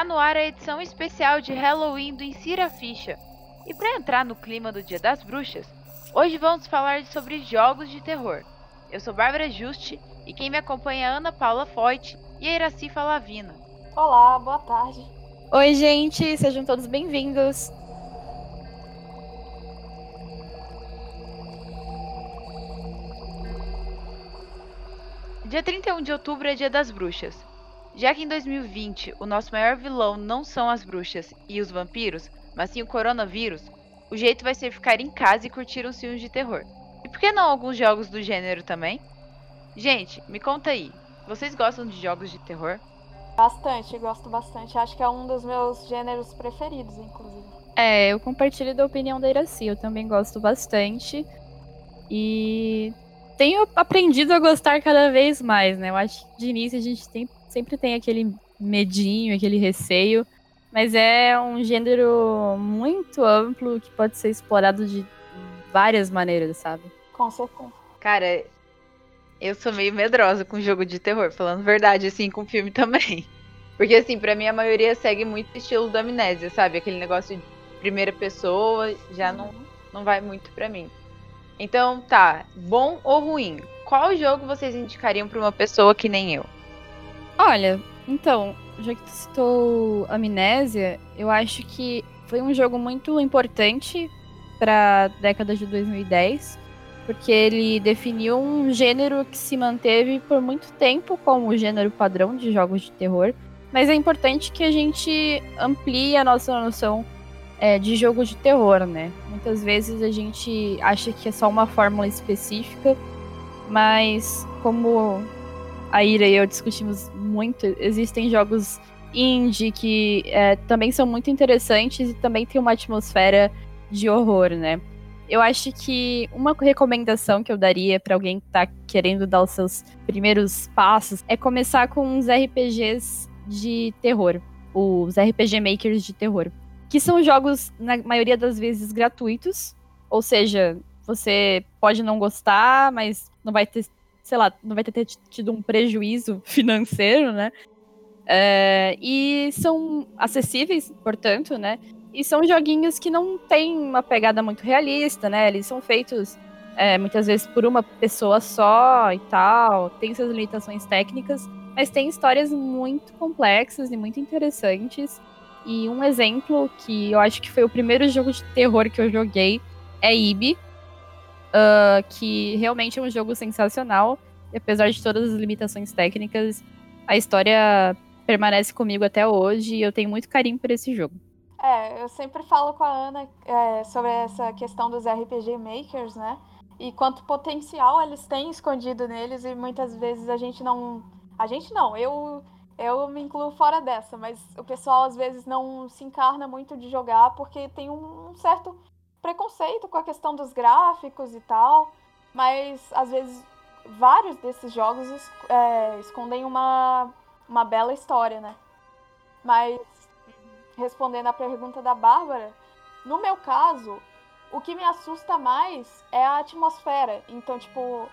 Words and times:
Está 0.00 0.14
no 0.14 0.18
ar 0.18 0.34
a 0.34 0.46
edição 0.46 0.80
especial 0.80 1.42
de 1.42 1.52
Halloween 1.52 2.14
do 2.14 2.24
Insira 2.24 2.70
Ficha. 2.70 3.18
E 3.66 3.74
para 3.74 3.96
entrar 3.96 4.24
no 4.24 4.34
clima 4.34 4.72
do 4.72 4.82
Dia 4.82 4.98
das 4.98 5.22
Bruxas, 5.22 5.66
hoje 6.14 6.38
vamos 6.38 6.66
falar 6.66 7.04
sobre 7.04 7.44
jogos 7.44 7.90
de 7.90 8.00
terror. 8.00 8.42
Eu 8.90 8.98
sou 8.98 9.12
Bárbara 9.12 9.50
Juste 9.50 10.00
e 10.26 10.32
quem 10.32 10.48
me 10.48 10.56
acompanha 10.56 11.06
é 11.06 11.10
Ana 11.10 11.30
Paula 11.30 11.66
Foyt 11.66 12.16
e 12.40 12.48
a 12.48 12.54
Iraci 12.54 12.88
Falavina. 12.88 13.54
Olá, 13.94 14.38
boa 14.38 14.58
tarde. 14.60 15.04
Oi, 15.52 15.74
gente, 15.74 16.34
sejam 16.38 16.64
todos 16.64 16.86
bem-vindos. 16.86 17.70
Dia 25.44 25.62
31 25.62 26.00
de 26.00 26.10
outubro 26.10 26.48
é 26.48 26.54
Dia 26.54 26.70
das 26.70 26.90
Bruxas. 26.90 27.49
Já 28.00 28.14
que 28.14 28.22
em 28.22 28.28
2020 28.28 29.14
o 29.20 29.26
nosso 29.26 29.52
maior 29.52 29.76
vilão 29.76 30.16
não 30.16 30.42
são 30.42 30.70
as 30.70 30.82
bruxas 30.82 31.34
e 31.46 31.60
os 31.60 31.70
vampiros, 31.70 32.30
mas 32.56 32.70
sim 32.70 32.80
o 32.80 32.86
coronavírus, 32.86 33.62
o 34.10 34.16
jeito 34.16 34.42
vai 34.42 34.54
ser 34.54 34.72
ficar 34.72 35.02
em 35.02 35.10
casa 35.10 35.46
e 35.46 35.50
curtir 35.50 35.84
uns 35.84 36.00
filmes 36.00 36.18
de 36.18 36.30
terror. 36.30 36.64
E 37.04 37.10
por 37.10 37.20
que 37.20 37.30
não 37.30 37.50
alguns 37.50 37.76
jogos 37.76 38.08
do 38.08 38.22
gênero 38.22 38.62
também? 38.62 38.98
Gente, 39.76 40.22
me 40.30 40.40
conta 40.40 40.70
aí, 40.70 40.90
vocês 41.28 41.54
gostam 41.54 41.86
de 41.86 42.00
jogos 42.00 42.30
de 42.30 42.38
terror? 42.38 42.80
Bastante, 43.36 43.98
gosto 43.98 44.30
bastante. 44.30 44.78
Acho 44.78 44.96
que 44.96 45.02
é 45.02 45.08
um 45.10 45.26
dos 45.26 45.44
meus 45.44 45.86
gêneros 45.86 46.32
preferidos, 46.32 46.96
inclusive. 46.96 47.44
É, 47.76 48.08
eu 48.08 48.18
compartilho 48.18 48.74
da 48.74 48.86
opinião 48.86 49.20
da 49.20 49.28
Iraci, 49.28 49.66
eu 49.66 49.76
também 49.76 50.08
gosto 50.08 50.40
bastante. 50.40 51.26
E 52.10 52.94
tenho 53.40 53.66
aprendido 53.74 54.34
a 54.34 54.38
gostar 54.38 54.82
cada 54.82 55.10
vez 55.10 55.40
mais, 55.40 55.78
né? 55.78 55.88
Eu 55.88 55.96
acho 55.96 56.26
que 56.26 56.40
de 56.40 56.50
início 56.50 56.78
a 56.78 56.82
gente 56.82 57.08
tem, 57.08 57.26
sempre 57.48 57.78
tem 57.78 57.94
aquele 57.94 58.34
medinho, 58.60 59.34
aquele 59.34 59.56
receio, 59.56 60.26
mas 60.70 60.94
é 60.94 61.40
um 61.40 61.64
gênero 61.64 62.58
muito 62.58 63.24
amplo 63.24 63.80
que 63.80 63.90
pode 63.92 64.18
ser 64.18 64.28
explorado 64.28 64.86
de 64.86 65.06
várias 65.72 66.10
maneiras, 66.10 66.58
sabe? 66.58 66.82
Com 67.14 67.30
certeza. 67.30 67.72
Cara, 67.98 68.44
eu 69.40 69.54
sou 69.54 69.72
meio 69.72 69.94
medrosa 69.94 70.44
com 70.44 70.60
jogo 70.60 70.84
de 70.84 70.98
terror, 70.98 71.32
falando 71.32 71.64
verdade, 71.64 72.08
assim, 72.08 72.28
com 72.28 72.44
filme 72.44 72.68
também. 72.70 73.24
Porque, 73.78 73.94
assim, 73.94 74.18
pra 74.18 74.34
mim 74.34 74.48
a 74.48 74.52
maioria 74.52 74.94
segue 74.94 75.24
muito 75.24 75.54
o 75.54 75.56
estilo 75.56 75.88
do 75.88 75.96
Amnésia, 75.96 76.50
sabe? 76.50 76.76
Aquele 76.76 76.98
negócio 76.98 77.34
de 77.34 77.42
primeira 77.80 78.12
pessoa 78.12 78.94
já 79.12 79.32
não, 79.32 79.50
não 79.94 80.04
vai 80.04 80.20
muito 80.20 80.50
pra 80.50 80.68
mim. 80.68 80.90
Então, 81.60 82.00
tá, 82.00 82.46
bom 82.56 82.98
ou 83.04 83.20
ruim? 83.20 83.60
Qual 83.84 84.16
jogo 84.16 84.46
vocês 84.46 84.74
indicariam 84.74 85.28
pra 85.28 85.38
uma 85.38 85.52
pessoa 85.52 85.94
que 85.94 86.08
nem 86.08 86.34
eu? 86.34 86.46
Olha, 87.38 87.78
então, 88.08 88.56
já 88.78 88.94
que 88.94 89.02
tu 89.02 89.10
citou 89.10 90.06
Amnésia, 90.08 90.98
eu 91.18 91.30
acho 91.30 91.62
que 91.66 92.02
foi 92.28 92.40
um 92.40 92.54
jogo 92.54 92.78
muito 92.78 93.20
importante 93.20 94.10
pra 94.58 95.08
década 95.20 95.54
de 95.54 95.66
2010 95.66 96.58
porque 97.04 97.32
ele 97.32 97.80
definiu 97.80 98.38
um 98.38 98.72
gênero 98.72 99.24
que 99.24 99.36
se 99.36 99.56
manteve 99.56 100.20
por 100.20 100.40
muito 100.40 100.72
tempo 100.74 101.18
como 101.24 101.48
o 101.48 101.56
gênero 101.56 101.90
padrão 101.90 102.36
de 102.36 102.52
jogos 102.52 102.82
de 102.82 102.92
terror. 102.92 103.34
Mas 103.72 103.88
é 103.88 103.94
importante 103.94 104.52
que 104.52 104.62
a 104.62 104.70
gente 104.70 105.42
amplie 105.58 106.16
a 106.16 106.24
nossa 106.24 106.58
noção 106.60 107.04
é, 107.60 107.78
de 107.78 107.94
jogo 107.94 108.24
de 108.24 108.36
terror, 108.36 108.86
né? 108.86 109.12
Muitas 109.28 109.62
vezes 109.62 110.02
a 110.02 110.10
gente 110.10 110.78
acha 110.82 111.12
que 111.12 111.28
é 111.28 111.32
só 111.32 111.48
uma 111.48 111.66
fórmula 111.66 112.08
específica, 112.08 112.96
mas 113.68 114.46
como 114.62 115.22
a 115.92 116.02
Ira 116.02 116.26
e 116.26 116.34
eu 116.34 116.46
discutimos 116.46 117.10
muito, 117.14 117.66
existem 117.78 118.30
jogos 118.30 118.80
indie 119.12 119.70
que 119.70 120.22
é, 120.26 120.56
também 120.56 120.90
são 120.90 121.06
muito 121.06 121.30
interessantes 121.30 122.10
e 122.10 122.14
também 122.14 122.46
tem 122.46 122.60
uma 122.60 122.72
atmosfera 122.72 123.50
de 123.90 124.08
horror, 124.08 124.50
né? 124.50 124.80
eu 125.30 125.40
acho 125.40 125.72
que 125.72 126.28
uma 126.32 126.54
recomendação 126.60 127.42
que 127.42 127.52
eu 127.52 127.56
daria 127.56 128.00
para 128.00 128.14
alguém 128.14 128.40
que 128.40 128.46
tá 128.48 128.66
querendo 128.86 129.28
dar 129.28 129.42
os 129.42 129.50
seus 129.50 129.84
primeiros 130.04 130.68
passos 130.74 131.24
é 131.28 131.36
começar 131.36 131.86
com 131.86 132.04
uns 132.04 132.26
RPGs 132.26 133.30
de 133.46 133.94
terror, 134.02 134.40
os 134.74 135.14
RPG 135.16 135.60
makers 135.60 136.02
de 136.02 136.12
terror, 136.12 136.50
que 136.90 137.00
são 137.00 137.22
jogos 137.22 137.72
na 137.78 137.96
maioria 137.98 138.36
das 138.36 138.58
vezes 138.58 138.92
gratuitos, 138.92 139.74
ou 140.10 140.20
seja, 140.20 140.76
você 141.06 141.64
pode 141.80 142.02
não 142.02 142.18
gostar, 142.18 142.92
mas 142.92 143.30
não 143.44 143.52
vai 143.52 143.66
ter, 143.66 143.86
sei 144.24 144.36
lá, 144.36 144.52
não 144.62 144.74
vai 144.74 144.84
ter 144.84 145.06
tido 145.30 145.52
um 145.52 145.62
prejuízo 145.62 146.42
financeiro, 146.44 147.32
né? 147.32 147.52
É, 148.26 148.96
e 149.00 149.50
são 149.52 150.06
acessíveis, 150.16 150.92
portanto, 151.02 151.56
né? 151.58 151.78
E 152.12 152.24
são 152.24 152.44
joguinhos 152.44 152.98
que 152.98 153.10
não 153.10 153.38
têm 153.48 153.78
uma 153.78 154.02
pegada 154.02 154.42
muito 154.42 154.62
realista, 154.62 155.30
né? 155.30 155.48
Eles 155.48 155.66
são 155.66 155.80
feitos 155.80 156.36
é, 156.76 156.98
muitas 156.98 157.26
vezes 157.26 157.46
por 157.46 157.64
uma 157.64 157.82
pessoa 158.00 158.40
só 158.40 159.12
e 159.12 159.20
tal, 159.20 159.90
tem 159.90 160.14
suas 160.14 160.30
limitações 160.30 160.86
técnicas, 160.86 161.42
mas 161.76 161.90
tem 161.90 162.08
histórias 162.08 162.50
muito 162.52 163.12
complexas 163.14 163.90
e 163.90 163.96
muito 163.96 164.18
interessantes. 164.20 165.20
E 165.64 165.88
um 165.88 166.02
exemplo 166.02 166.70
que 166.78 167.10
eu 167.10 167.20
acho 167.20 167.40
que 167.42 167.50
foi 167.50 167.64
o 167.64 167.68
primeiro 167.68 168.08
jogo 168.08 168.32
de 168.32 168.42
terror 168.54 168.90
que 168.90 169.00
eu 169.00 169.10
joguei 169.10 169.60
é 170.00 170.14
Ibi, 170.14 170.56
uh, 171.50 172.02
que 172.08 172.56
realmente 172.56 172.98
é 172.98 173.02
um 173.02 173.10
jogo 173.10 173.34
sensacional. 173.34 174.18
E 174.52 174.56
apesar 174.56 174.90
de 174.90 175.02
todas 175.02 175.32
as 175.32 175.38
limitações 175.38 175.92
técnicas, 175.92 176.64
a 177.06 177.16
história 177.16 177.96
permanece 178.26 178.72
comigo 178.72 179.04
até 179.04 179.26
hoje 179.26 179.76
e 179.76 179.82
eu 179.82 179.92
tenho 179.92 180.08
muito 180.08 180.28
carinho 180.28 180.58
por 180.58 180.70
esse 180.70 180.94
jogo. 180.94 181.14
É, 181.62 182.02
eu 182.02 182.08
sempre 182.08 182.42
falo 182.44 182.72
com 182.72 182.84
a 182.84 183.08
Ana 183.08 183.28
é, 183.44 183.84
sobre 183.84 184.10
essa 184.10 184.52
questão 184.54 184.90
dos 184.90 185.04
RPG 185.04 185.58
makers, 185.58 186.16
né? 186.16 186.38
E 186.78 186.90
quanto 186.92 187.22
potencial 187.24 188.00
eles 188.00 188.26
têm 188.26 188.50
escondido 188.50 189.06
neles 189.06 189.44
e 189.44 189.54
muitas 189.54 189.94
vezes 189.98 190.28
a 190.28 190.38
gente 190.38 190.64
não. 190.64 191.02
A 191.38 191.46
gente 191.46 191.72
não, 191.74 191.96
eu, 191.96 192.42
eu 192.80 193.06
me 193.08 193.20
incluo 193.20 193.50
fora 193.52 193.80
dessa, 193.80 194.16
mas 194.16 194.40
o 194.56 194.64
pessoal 194.64 195.04
às 195.04 195.14
vezes 195.14 195.44
não 195.44 195.86
se 195.90 196.02
encarna 196.02 196.48
muito 196.48 196.76
de 196.78 196.88
jogar 196.88 197.34
porque 197.34 197.68
tem 197.68 197.90
um 197.90 198.34
certo 198.36 198.74
preconceito 199.20 199.86
com 199.86 199.98
a 199.98 200.02
questão 200.02 200.34
dos 200.34 200.50
gráficos 200.54 201.34
e 201.34 201.40
tal. 201.40 201.92
Mas 202.32 202.90
às 202.94 203.10
vezes 203.10 203.44
vários 203.84 204.36
desses 204.38 204.72
jogos 204.72 205.08
é, 205.48 205.98
escondem 206.00 206.44
uma, 206.44 207.12
uma 207.46 207.64
bela 207.64 207.92
história, 207.92 208.40
né? 208.40 208.56
Mas 209.44 209.78
respondendo 210.76 211.26
a 211.26 211.34
pergunta 211.34 211.82
da 211.82 211.94
Bárbara, 211.94 212.50
no 213.04 213.20
meu 213.20 213.36
caso, 213.36 214.00
o 214.50 214.60
que 214.60 214.74
me 214.74 214.84
assusta 214.84 215.36
mais 215.36 216.02
é 216.10 216.24
a 216.24 216.38
atmosfera. 216.38 217.22
Então, 217.28 217.58
tipo, 217.58 218.08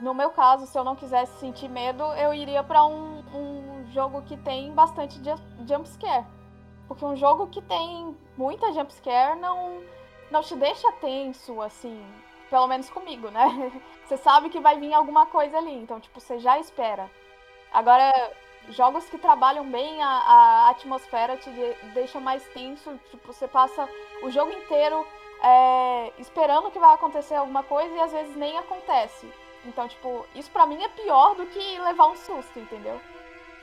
no 0.00 0.12
meu 0.12 0.30
caso, 0.30 0.66
se 0.66 0.78
eu 0.78 0.84
não 0.84 0.96
quisesse 0.96 1.38
sentir 1.38 1.68
medo, 1.68 2.02
eu 2.14 2.32
iria 2.34 2.62
para 2.62 2.84
um, 2.84 3.18
um 3.34 3.57
jogo 3.92 4.22
que 4.22 4.36
tem 4.36 4.72
bastante 4.72 5.20
jumpscare. 5.66 6.26
Porque 6.86 7.04
um 7.04 7.16
jogo 7.16 7.46
que 7.48 7.60
tem 7.62 8.16
muita 8.36 8.72
jumpscare 8.72 9.38
não, 9.38 9.82
não 10.30 10.42
te 10.42 10.54
deixa 10.56 10.90
tenso, 10.92 11.60
assim. 11.60 12.02
Pelo 12.48 12.66
menos 12.66 12.88
comigo, 12.88 13.30
né? 13.30 13.72
Você 14.06 14.16
sabe 14.16 14.48
que 14.48 14.58
vai 14.58 14.78
vir 14.78 14.94
alguma 14.94 15.26
coisa 15.26 15.58
ali, 15.58 15.74
então, 15.74 16.00
tipo, 16.00 16.18
você 16.18 16.38
já 16.38 16.58
espera. 16.58 17.10
Agora, 17.70 18.10
jogos 18.70 19.04
que 19.04 19.18
trabalham 19.18 19.70
bem 19.70 20.02
a, 20.02 20.08
a 20.08 20.70
atmosfera 20.70 21.36
te 21.36 21.50
de, 21.50 21.74
deixam 21.92 22.18
mais 22.18 22.42
tenso. 22.54 22.98
Tipo, 23.10 23.30
você 23.30 23.46
passa 23.46 23.86
o 24.22 24.30
jogo 24.30 24.50
inteiro 24.50 25.06
é, 25.42 26.12
esperando 26.18 26.70
que 26.70 26.78
vai 26.78 26.94
acontecer 26.94 27.34
alguma 27.34 27.62
coisa 27.62 27.94
e 27.94 28.00
às 28.00 28.12
vezes 28.12 28.34
nem 28.34 28.56
acontece. 28.56 29.30
Então, 29.66 29.86
tipo, 29.86 30.24
isso 30.34 30.50
para 30.50 30.66
mim 30.66 30.82
é 30.82 30.88
pior 30.88 31.34
do 31.34 31.44
que 31.46 31.78
levar 31.80 32.06
um 32.06 32.16
susto, 32.16 32.58
entendeu? 32.58 32.98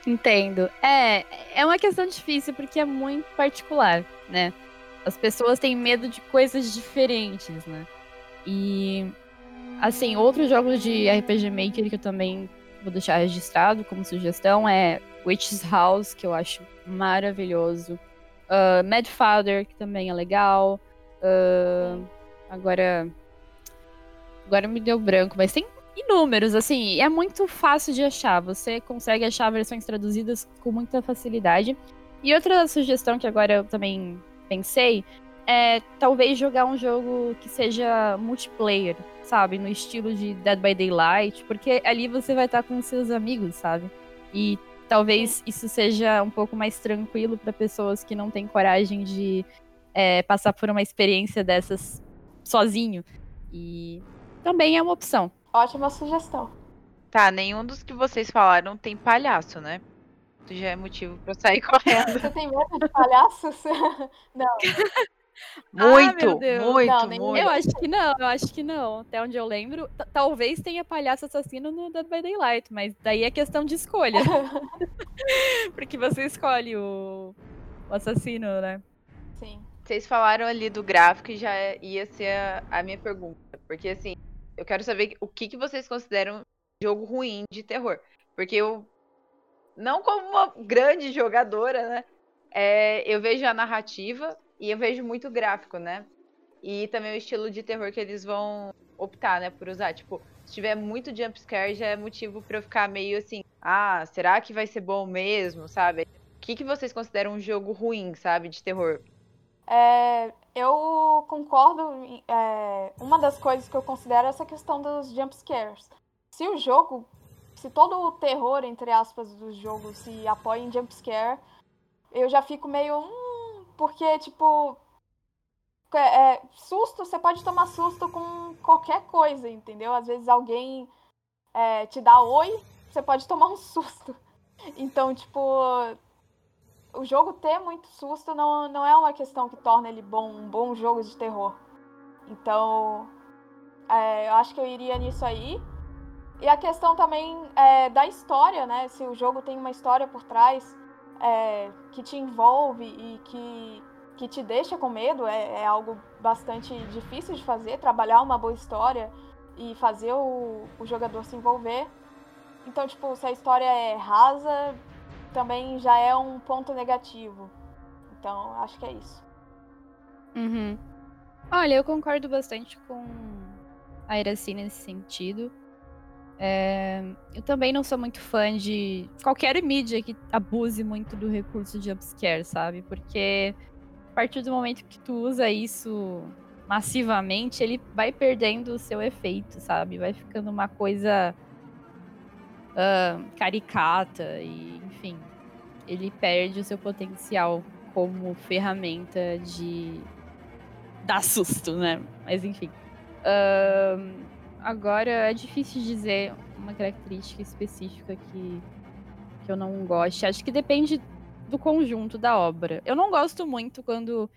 Entendo. 0.06 0.70
É, 0.80 1.24
é 1.54 1.64
uma 1.66 1.78
questão 1.78 2.06
difícil 2.06 2.54
porque 2.54 2.78
é 2.78 2.84
muito 2.84 3.26
particular, 3.36 4.04
né? 4.28 4.52
As 5.04 5.16
pessoas 5.16 5.58
têm 5.58 5.74
medo 5.74 6.08
de 6.08 6.20
coisas 6.20 6.72
diferentes, 6.72 7.66
né? 7.66 7.86
E 8.46 9.06
assim, 9.80 10.16
outros 10.16 10.48
jogos 10.48 10.80
de 10.82 11.08
RPG 11.10 11.50
Maker 11.50 11.88
que 11.88 11.96
eu 11.96 12.00
também 12.00 12.48
vou 12.82 12.92
deixar 12.92 13.16
registrado 13.16 13.84
como 13.84 14.04
sugestão 14.04 14.68
é 14.68 15.00
Witch's 15.26 15.68
House, 15.68 16.14
que 16.14 16.24
eu 16.24 16.32
acho 16.32 16.62
maravilhoso. 16.86 17.98
Uh, 18.48 18.86
Mad 18.88 19.06
Father, 19.06 19.66
que 19.66 19.74
também 19.74 20.08
é 20.08 20.14
legal. 20.14 20.80
Uh, 21.20 22.06
agora. 22.48 23.08
Agora 24.46 24.68
me 24.68 24.78
deu 24.78 25.00
branco, 25.00 25.34
mas 25.36 25.52
tem 25.52 25.66
inúmeros, 25.96 26.54
assim, 26.54 27.00
é 27.00 27.08
muito 27.08 27.48
fácil 27.48 27.94
de 27.94 28.02
achar. 28.02 28.40
Você 28.40 28.80
consegue 28.80 29.24
achar 29.24 29.50
versões 29.50 29.84
traduzidas 29.84 30.48
com 30.60 30.70
muita 30.70 31.00
facilidade. 31.02 31.76
E 32.22 32.34
outra 32.34 32.66
sugestão 32.66 33.18
que 33.18 33.26
agora 33.26 33.54
eu 33.54 33.64
também 33.64 34.20
pensei 34.48 35.04
é 35.46 35.80
talvez 35.98 36.38
jogar 36.38 36.66
um 36.66 36.76
jogo 36.76 37.34
que 37.40 37.48
seja 37.48 38.16
multiplayer 38.18 38.96
sabe? 39.26 39.58
No 39.58 39.68
estilo 39.68 40.14
de 40.14 40.34
Dead 40.34 40.58
by 40.58 40.74
Daylight, 40.74 41.44
porque 41.44 41.82
ali 41.84 42.08
você 42.08 42.34
vai 42.34 42.46
estar 42.46 42.62
com 42.62 42.80
seus 42.80 43.10
amigos, 43.10 43.56
sabe? 43.56 43.90
E 44.32 44.58
talvez 44.88 45.42
isso 45.46 45.68
seja 45.68 46.22
um 46.22 46.30
pouco 46.30 46.56
mais 46.56 46.78
tranquilo 46.78 47.36
para 47.36 47.52
pessoas 47.52 48.04
que 48.04 48.14
não 48.14 48.30
têm 48.30 48.46
coragem 48.46 49.02
de 49.02 49.44
é, 49.92 50.22
passar 50.22 50.52
por 50.52 50.70
uma 50.70 50.80
experiência 50.80 51.42
dessas 51.42 52.02
sozinho. 52.44 53.04
E 53.52 54.00
também 54.42 54.78
é 54.78 54.82
uma 54.82 54.92
opção. 54.92 55.30
Ótima 55.56 55.88
sugestão. 55.88 56.50
Tá, 57.10 57.30
nenhum 57.30 57.64
dos 57.64 57.82
que 57.82 57.94
vocês 57.94 58.30
falaram 58.30 58.76
tem 58.76 58.94
palhaço, 58.94 59.58
né? 59.58 59.80
Isso 60.44 60.54
já 60.54 60.68
é 60.68 60.76
motivo 60.76 61.16
pra 61.24 61.32
eu 61.32 61.40
sair 61.40 61.62
correndo. 61.64 62.12
Você 62.12 62.28
tem 62.28 62.46
medo 62.46 62.78
de 62.78 62.88
palhaços? 62.90 63.56
não. 64.36 64.46
Muito, 65.70 66.30
ah, 66.30 66.72
muito, 66.72 66.86
não, 66.86 67.08
muito. 67.08 67.36
Eu 67.36 67.50
acho 67.50 67.68
que 67.68 67.86
não, 67.86 68.14
eu 68.18 68.26
acho 68.26 68.54
que 68.54 68.62
não. 68.62 69.00
Até 69.00 69.20
onde 69.20 69.36
eu 69.36 69.44
lembro, 69.44 69.86
talvez 70.10 70.62
tenha 70.62 70.82
palhaço 70.82 71.26
assassino 71.26 71.70
no 71.70 71.90
Dead 71.90 72.06
by 72.06 72.22
Daylight, 72.22 72.72
mas 72.72 72.94
daí 73.02 73.22
é 73.22 73.30
questão 73.30 73.62
de 73.62 73.74
escolha. 73.74 74.18
Porque 75.74 75.98
você 75.98 76.24
escolhe 76.24 76.74
o, 76.74 77.34
o 77.90 77.94
assassino, 77.94 78.46
né? 78.62 78.80
Sim. 79.38 79.60
Vocês 79.84 80.06
falaram 80.06 80.46
ali 80.46 80.70
do 80.70 80.82
gráfico 80.82 81.30
e 81.30 81.36
já 81.36 81.52
ia 81.82 82.06
ser 82.06 82.32
a, 82.32 82.62
a 82.70 82.82
minha 82.82 82.96
pergunta. 82.96 83.60
Porque 83.68 83.90
assim, 83.90 84.16
eu 84.56 84.64
quero 84.64 84.82
saber 84.84 85.16
o 85.20 85.28
que, 85.28 85.48
que 85.48 85.56
vocês 85.56 85.88
consideram 85.88 86.42
jogo 86.82 87.04
ruim 87.04 87.44
de 87.52 87.62
terror. 87.62 87.98
Porque 88.34 88.56
eu, 88.56 88.88
não 89.76 90.02
como 90.02 90.28
uma 90.30 90.54
grande 90.56 91.12
jogadora, 91.12 91.88
né? 91.88 92.04
É, 92.50 93.02
eu 93.12 93.20
vejo 93.20 93.44
a 93.46 93.54
narrativa 93.54 94.36
e 94.58 94.70
eu 94.70 94.78
vejo 94.78 95.02
muito 95.04 95.30
gráfico, 95.30 95.78
né? 95.78 96.06
E 96.62 96.88
também 96.88 97.14
o 97.14 97.16
estilo 97.16 97.50
de 97.50 97.62
terror 97.62 97.92
que 97.92 98.00
eles 98.00 98.24
vão 98.24 98.70
optar, 98.98 99.40
né, 99.40 99.50
por 99.50 99.68
usar. 99.68 99.94
Tipo, 99.94 100.24
se 100.44 100.54
tiver 100.54 100.74
muito 100.74 101.14
jumpscare, 101.16 101.74
já 101.74 101.86
é 101.88 101.96
motivo 101.96 102.42
pra 102.42 102.58
eu 102.58 102.62
ficar 102.62 102.88
meio 102.88 103.18
assim, 103.18 103.40
ah, 103.62 104.04
será 104.06 104.40
que 104.40 104.52
vai 104.52 104.66
ser 104.66 104.80
bom 104.80 105.06
mesmo, 105.06 105.68
sabe? 105.68 106.02
O 106.02 106.06
que, 106.40 106.56
que 106.56 106.64
vocês 106.64 106.92
consideram 106.92 107.32
um 107.34 107.40
jogo 107.40 107.72
ruim, 107.72 108.14
sabe, 108.14 108.48
de 108.48 108.62
terror? 108.62 109.02
É, 109.68 110.32
eu 110.56 111.26
concordo. 111.28 111.82
É, 112.26 112.92
uma 112.98 113.18
das 113.18 113.36
coisas 113.36 113.68
que 113.68 113.76
eu 113.76 113.82
considero 113.82 114.26
é 114.26 114.30
essa 114.30 114.46
questão 114.46 114.80
dos 114.80 115.10
jumpscares. 115.10 115.90
Se 116.30 116.48
o 116.48 116.56
jogo, 116.56 117.04
se 117.54 117.68
todo 117.68 118.00
o 118.00 118.12
terror, 118.12 118.64
entre 118.64 118.90
aspas, 118.90 119.34
do 119.34 119.52
jogo 119.52 119.94
se 119.94 120.26
apoia 120.26 120.60
em 120.60 120.72
jumpscare, 120.72 121.38
eu 122.10 122.28
já 122.30 122.40
fico 122.40 122.66
meio. 122.66 122.98
Hum, 123.00 123.64
porque, 123.76 124.18
tipo. 124.20 124.76
É, 125.94 126.34
é, 126.34 126.42
susto, 126.52 127.04
você 127.04 127.18
pode 127.18 127.44
tomar 127.44 127.66
susto 127.66 128.08
com 128.08 128.54
qualquer 128.62 129.02
coisa, 129.06 129.48
entendeu? 129.48 129.94
Às 129.94 130.06
vezes 130.06 130.28
alguém 130.28 130.88
é, 131.54 131.86
te 131.86 132.00
dá 132.00 132.20
oi, 132.20 132.60
você 132.90 133.02
pode 133.02 133.26
tomar 133.28 133.48
um 133.48 133.56
susto. 133.56 134.16
Então, 134.76 135.14
tipo, 135.14 135.40
o 136.96 137.04
jogo 137.04 137.34
ter 137.34 137.58
muito 137.58 137.86
susto 137.88 138.34
não, 138.34 138.68
não 138.68 138.84
é 138.84 138.96
uma 138.96 139.12
questão 139.12 139.48
que 139.48 139.56
torna 139.56 139.88
ele 139.88 140.02
bom, 140.02 140.30
um 140.30 140.48
bom 140.48 140.74
jogo 140.74 141.02
de 141.02 141.16
terror. 141.16 141.54
Então, 142.28 143.08
é, 143.88 144.28
eu 144.28 144.34
acho 144.34 144.54
que 144.54 144.60
eu 144.60 144.66
iria 144.66 144.98
nisso 144.98 145.24
aí. 145.24 145.60
E 146.40 146.48
a 146.48 146.56
questão 146.56 146.96
também 146.96 147.48
é, 147.54 147.88
da 147.90 148.06
história, 148.06 148.66
né? 148.66 148.88
Se 148.88 149.04
o 149.04 149.14
jogo 149.14 149.40
tem 149.42 149.56
uma 149.56 149.70
história 149.70 150.06
por 150.06 150.22
trás 150.22 150.76
é, 151.20 151.70
que 151.92 152.02
te 152.02 152.16
envolve 152.16 152.84
e 152.84 153.20
que, 153.24 153.82
que 154.16 154.28
te 154.28 154.42
deixa 154.42 154.76
com 154.76 154.88
medo, 154.88 155.26
é, 155.26 155.62
é, 155.62 155.66
algo 155.66 155.98
bastante 156.20 156.76
difícil 156.88 157.34
de 157.34 157.44
fazer, 157.44 157.78
trabalhar 157.78 158.20
uma 158.22 158.36
boa 158.36 158.52
história 158.52 159.10
e 159.56 159.74
fazer 159.76 160.12
o, 160.12 160.66
o 160.78 160.86
jogador 160.86 161.24
se 161.24 161.36
envolver. 161.36 161.86
Então, 162.66 162.86
tipo, 162.86 163.14
se 163.16 163.26
a 163.26 163.30
história 163.30 163.64
é 163.64 163.96
rasa, 163.96 164.74
também 165.36 165.78
já 165.78 165.98
é 165.98 166.16
um 166.16 166.40
ponto 166.40 166.72
negativo. 166.72 167.50
Então, 168.18 168.52
acho 168.62 168.78
que 168.78 168.86
é 168.86 168.92
isso. 168.92 169.22
Uhum. 170.34 170.78
Olha, 171.52 171.74
eu 171.74 171.84
concordo 171.84 172.26
bastante 172.26 172.78
com 172.88 173.04
a 174.08 174.18
Iraci 174.18 174.54
nesse 174.54 174.82
sentido. 174.82 175.52
É, 176.38 177.04
eu 177.34 177.42
também 177.42 177.70
não 177.70 177.82
sou 177.84 177.98
muito 177.98 178.18
fã 178.18 178.56
de 178.56 179.10
qualquer 179.22 179.62
mídia 179.62 180.02
que 180.02 180.16
abuse 180.32 180.82
muito 180.82 181.14
do 181.14 181.28
recurso 181.28 181.78
de 181.78 181.90
jumpscare, 181.90 182.42
sabe? 182.42 182.80
Porque 182.80 183.54
a 184.12 184.14
partir 184.14 184.40
do 184.40 184.50
momento 184.50 184.86
que 184.86 184.98
tu 185.00 185.12
usa 185.12 185.50
isso 185.50 186.22
massivamente, 186.66 187.62
ele 187.62 187.78
vai 187.94 188.10
perdendo 188.10 188.68
o 188.68 188.78
seu 188.78 189.02
efeito, 189.02 189.60
sabe? 189.60 189.98
Vai 189.98 190.14
ficando 190.14 190.48
uma 190.48 190.66
coisa 190.66 191.34
uh, 192.76 193.24
caricata 193.36 194.38
e, 194.40 194.80
enfim, 194.86 195.16
ele 195.88 196.10
perde 196.10 196.60
o 196.60 196.64
seu 196.64 196.76
potencial 196.76 197.62
como 197.94 198.34
ferramenta 198.34 199.38
de 199.38 200.00
dar 201.04 201.22
susto, 201.22 201.76
né? 201.76 202.02
Mas 202.24 202.44
enfim. 202.44 202.70
Uh, 203.22 204.14
agora 204.60 205.10
é 205.10 205.34
difícil 205.34 205.80
dizer 205.82 206.34
uma 206.58 206.74
característica 206.74 207.40
específica 207.40 208.16
que, 208.16 208.62
que 209.44 209.52
eu 209.52 209.56
não 209.56 209.84
goste. 209.86 210.26
Acho 210.26 210.44
que 210.44 210.52
depende 210.52 211.00
do 211.48 211.58
conjunto 211.58 212.18
da 212.18 212.36
obra. 212.36 212.82
Eu 212.84 212.94
não 212.96 213.10
gosto 213.10 213.46
muito 213.46 213.82
quando 213.82 214.28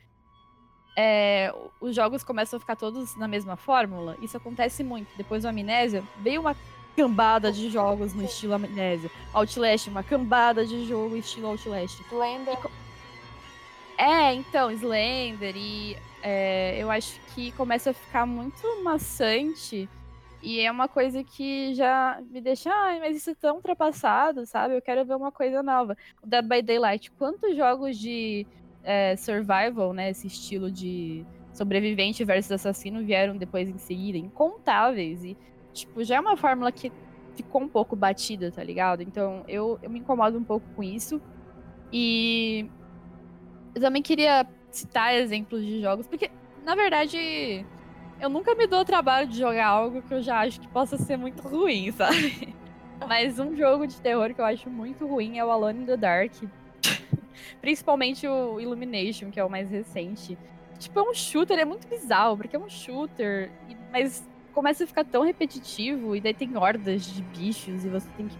é, 0.96 1.54
os 1.82 1.96
jogos 1.96 2.24
começam 2.24 2.58
a 2.58 2.60
ficar 2.60 2.76
todos 2.76 3.16
na 3.18 3.28
mesma 3.28 3.56
fórmula. 3.56 4.16
Isso 4.22 4.38
acontece 4.38 4.84
muito. 4.84 5.10
Depois 5.18 5.44
do 5.44 5.48
Amnésia, 5.48 6.04
veio 6.22 6.42
uma 6.42 6.56
cambada 7.00 7.50
de 7.50 7.69
jogos 7.69 8.13
no 8.13 8.25
estilo 8.25 8.56
Amnésia. 8.56 9.10
Outlast, 9.31 9.90
uma 9.90 10.04
cambada 10.04 10.66
de 10.66 10.86
jogo 10.86 11.16
estilo 11.16 11.48
Outlast. 11.48 12.01
Slender. 12.10 12.57
É, 13.98 14.34
então, 14.34 14.69
Slender. 14.69 15.56
E 15.56 15.96
é, 16.22 16.78
eu 16.78 16.92
acho 16.92 17.18
que 17.34 17.54
começa 17.54 17.92
a 17.92 17.94
ficar 17.94 18.25
muito 18.25 18.84
maçante. 18.84 19.88
E 20.44 20.60
é 20.60 20.69
uma 20.69 20.90
coisa 20.90 21.24
que 21.24 21.74
já 21.74 22.22
me 22.30 22.42
deixa, 22.42 22.69
ai, 22.69 23.00
mas 23.00 23.16
isso 23.16 23.30
é 23.30 23.36
tão 23.36 23.57
ultrapassado, 23.57 24.45
sabe? 24.45 24.75
Eu 24.75 24.81
quero 24.81 25.06
ver 25.06 25.16
uma 25.16 25.31
coisa 25.31 25.63
nova. 25.63 25.95
O 26.22 26.28
Dead 26.28 26.45
by 26.45 26.62
Daylight, 26.62 27.12
quantos 27.12 27.56
jogos 27.56 27.98
de 27.98 28.45
é, 28.84 29.16
survival, 29.16 29.94
né? 29.94 30.10
Esse 30.10 30.28
estilo 30.28 30.69
de 30.69 31.25
sobrevivente 31.54 32.25
versus 32.25 32.52
assassino 32.52 33.06
vieram 33.06 33.38
depois 33.38 33.69
em 33.69 33.78
seguida? 33.78 34.18
Incontáveis. 34.18 35.24
E 35.24 35.38
tipo, 35.80 36.04
já 36.04 36.16
é 36.16 36.20
uma 36.20 36.38
fórmula 36.38 36.72
que 36.72 36.92
ficou 37.36 37.62
um 37.62 37.68
pouco 37.68 37.95
batida, 37.95 38.52
tá 38.52 38.64
ligado? 38.64 39.02
Então 39.02 39.44
eu, 39.48 39.80
eu 39.81 39.90
me 39.90 40.00
incomodo 40.00 40.38
um 40.38 40.44
pouco 40.44 40.66
com 40.76 40.83
isso. 40.83 41.21
E 41.92 42.69
eu 43.74 43.81
também 43.81 44.02
queria 44.02 44.45
citar 44.69 45.16
exemplos 45.16 45.66
de 45.66 45.81
jogos, 45.81 46.07
porque, 46.07 46.30
na 46.64 46.76
verdade, 46.76 47.66
eu 48.19 48.30
nunca 48.30 48.54
me 48.56 48.68
dou 48.68 48.81
o 48.81 48.86
trabalho 48.86 49.28
de 49.28 49.38
jogar 49.38 49.68
algo 49.68 50.02
que 50.02 50.14
eu 50.14 50.21
já 50.21 50.40
acho 50.40 50.59
que 50.59 50.68
possa 50.68 50.98
ser 50.98 51.18
muito 51.18 51.42
ruim, 51.48 51.92
sabe? 51.94 52.54
Mas 53.07 53.40
um 53.40 53.56
jogo 53.56 53.88
de 53.88 54.00
terror 54.02 54.33
que 54.33 54.42
eu 54.42 54.45
acho 54.45 54.69
muito 54.69 55.07
ruim 55.07 55.38
é 55.38 55.45
o 55.45 55.50
Alone 55.50 55.83
in 55.83 55.86
the 55.86 55.98
Dark. 55.98 56.33
Principalmente 57.62 58.28
o 58.28 58.59
Illumination, 58.59 59.31
que 59.31 59.40
é 59.40 59.44
o 59.44 59.50
mais 59.50 59.69
recente. 59.69 60.38
Tipo, 60.78 61.00
é 61.00 61.04
um 61.04 61.14
shooter, 61.14 61.57
é 61.57 61.66
muito 61.66 61.88
bizarro, 61.88 62.38
porque 62.38 62.56
é 62.56 62.59
um 62.59 62.69
shooter, 62.69 63.52
mas 63.92 64.28
começa 64.59 64.83
a 64.83 64.87
ficar 64.87 65.06
tão 65.06 65.23
repetitivo, 65.23 66.18
e 66.18 66.19
daí 66.19 66.33
tem 66.33 66.57
hordas 66.57 67.06
de 67.06 67.21
bichos, 67.21 67.85
e 67.85 67.87
você 67.87 68.09
tem 68.18 68.28
que 68.28 68.35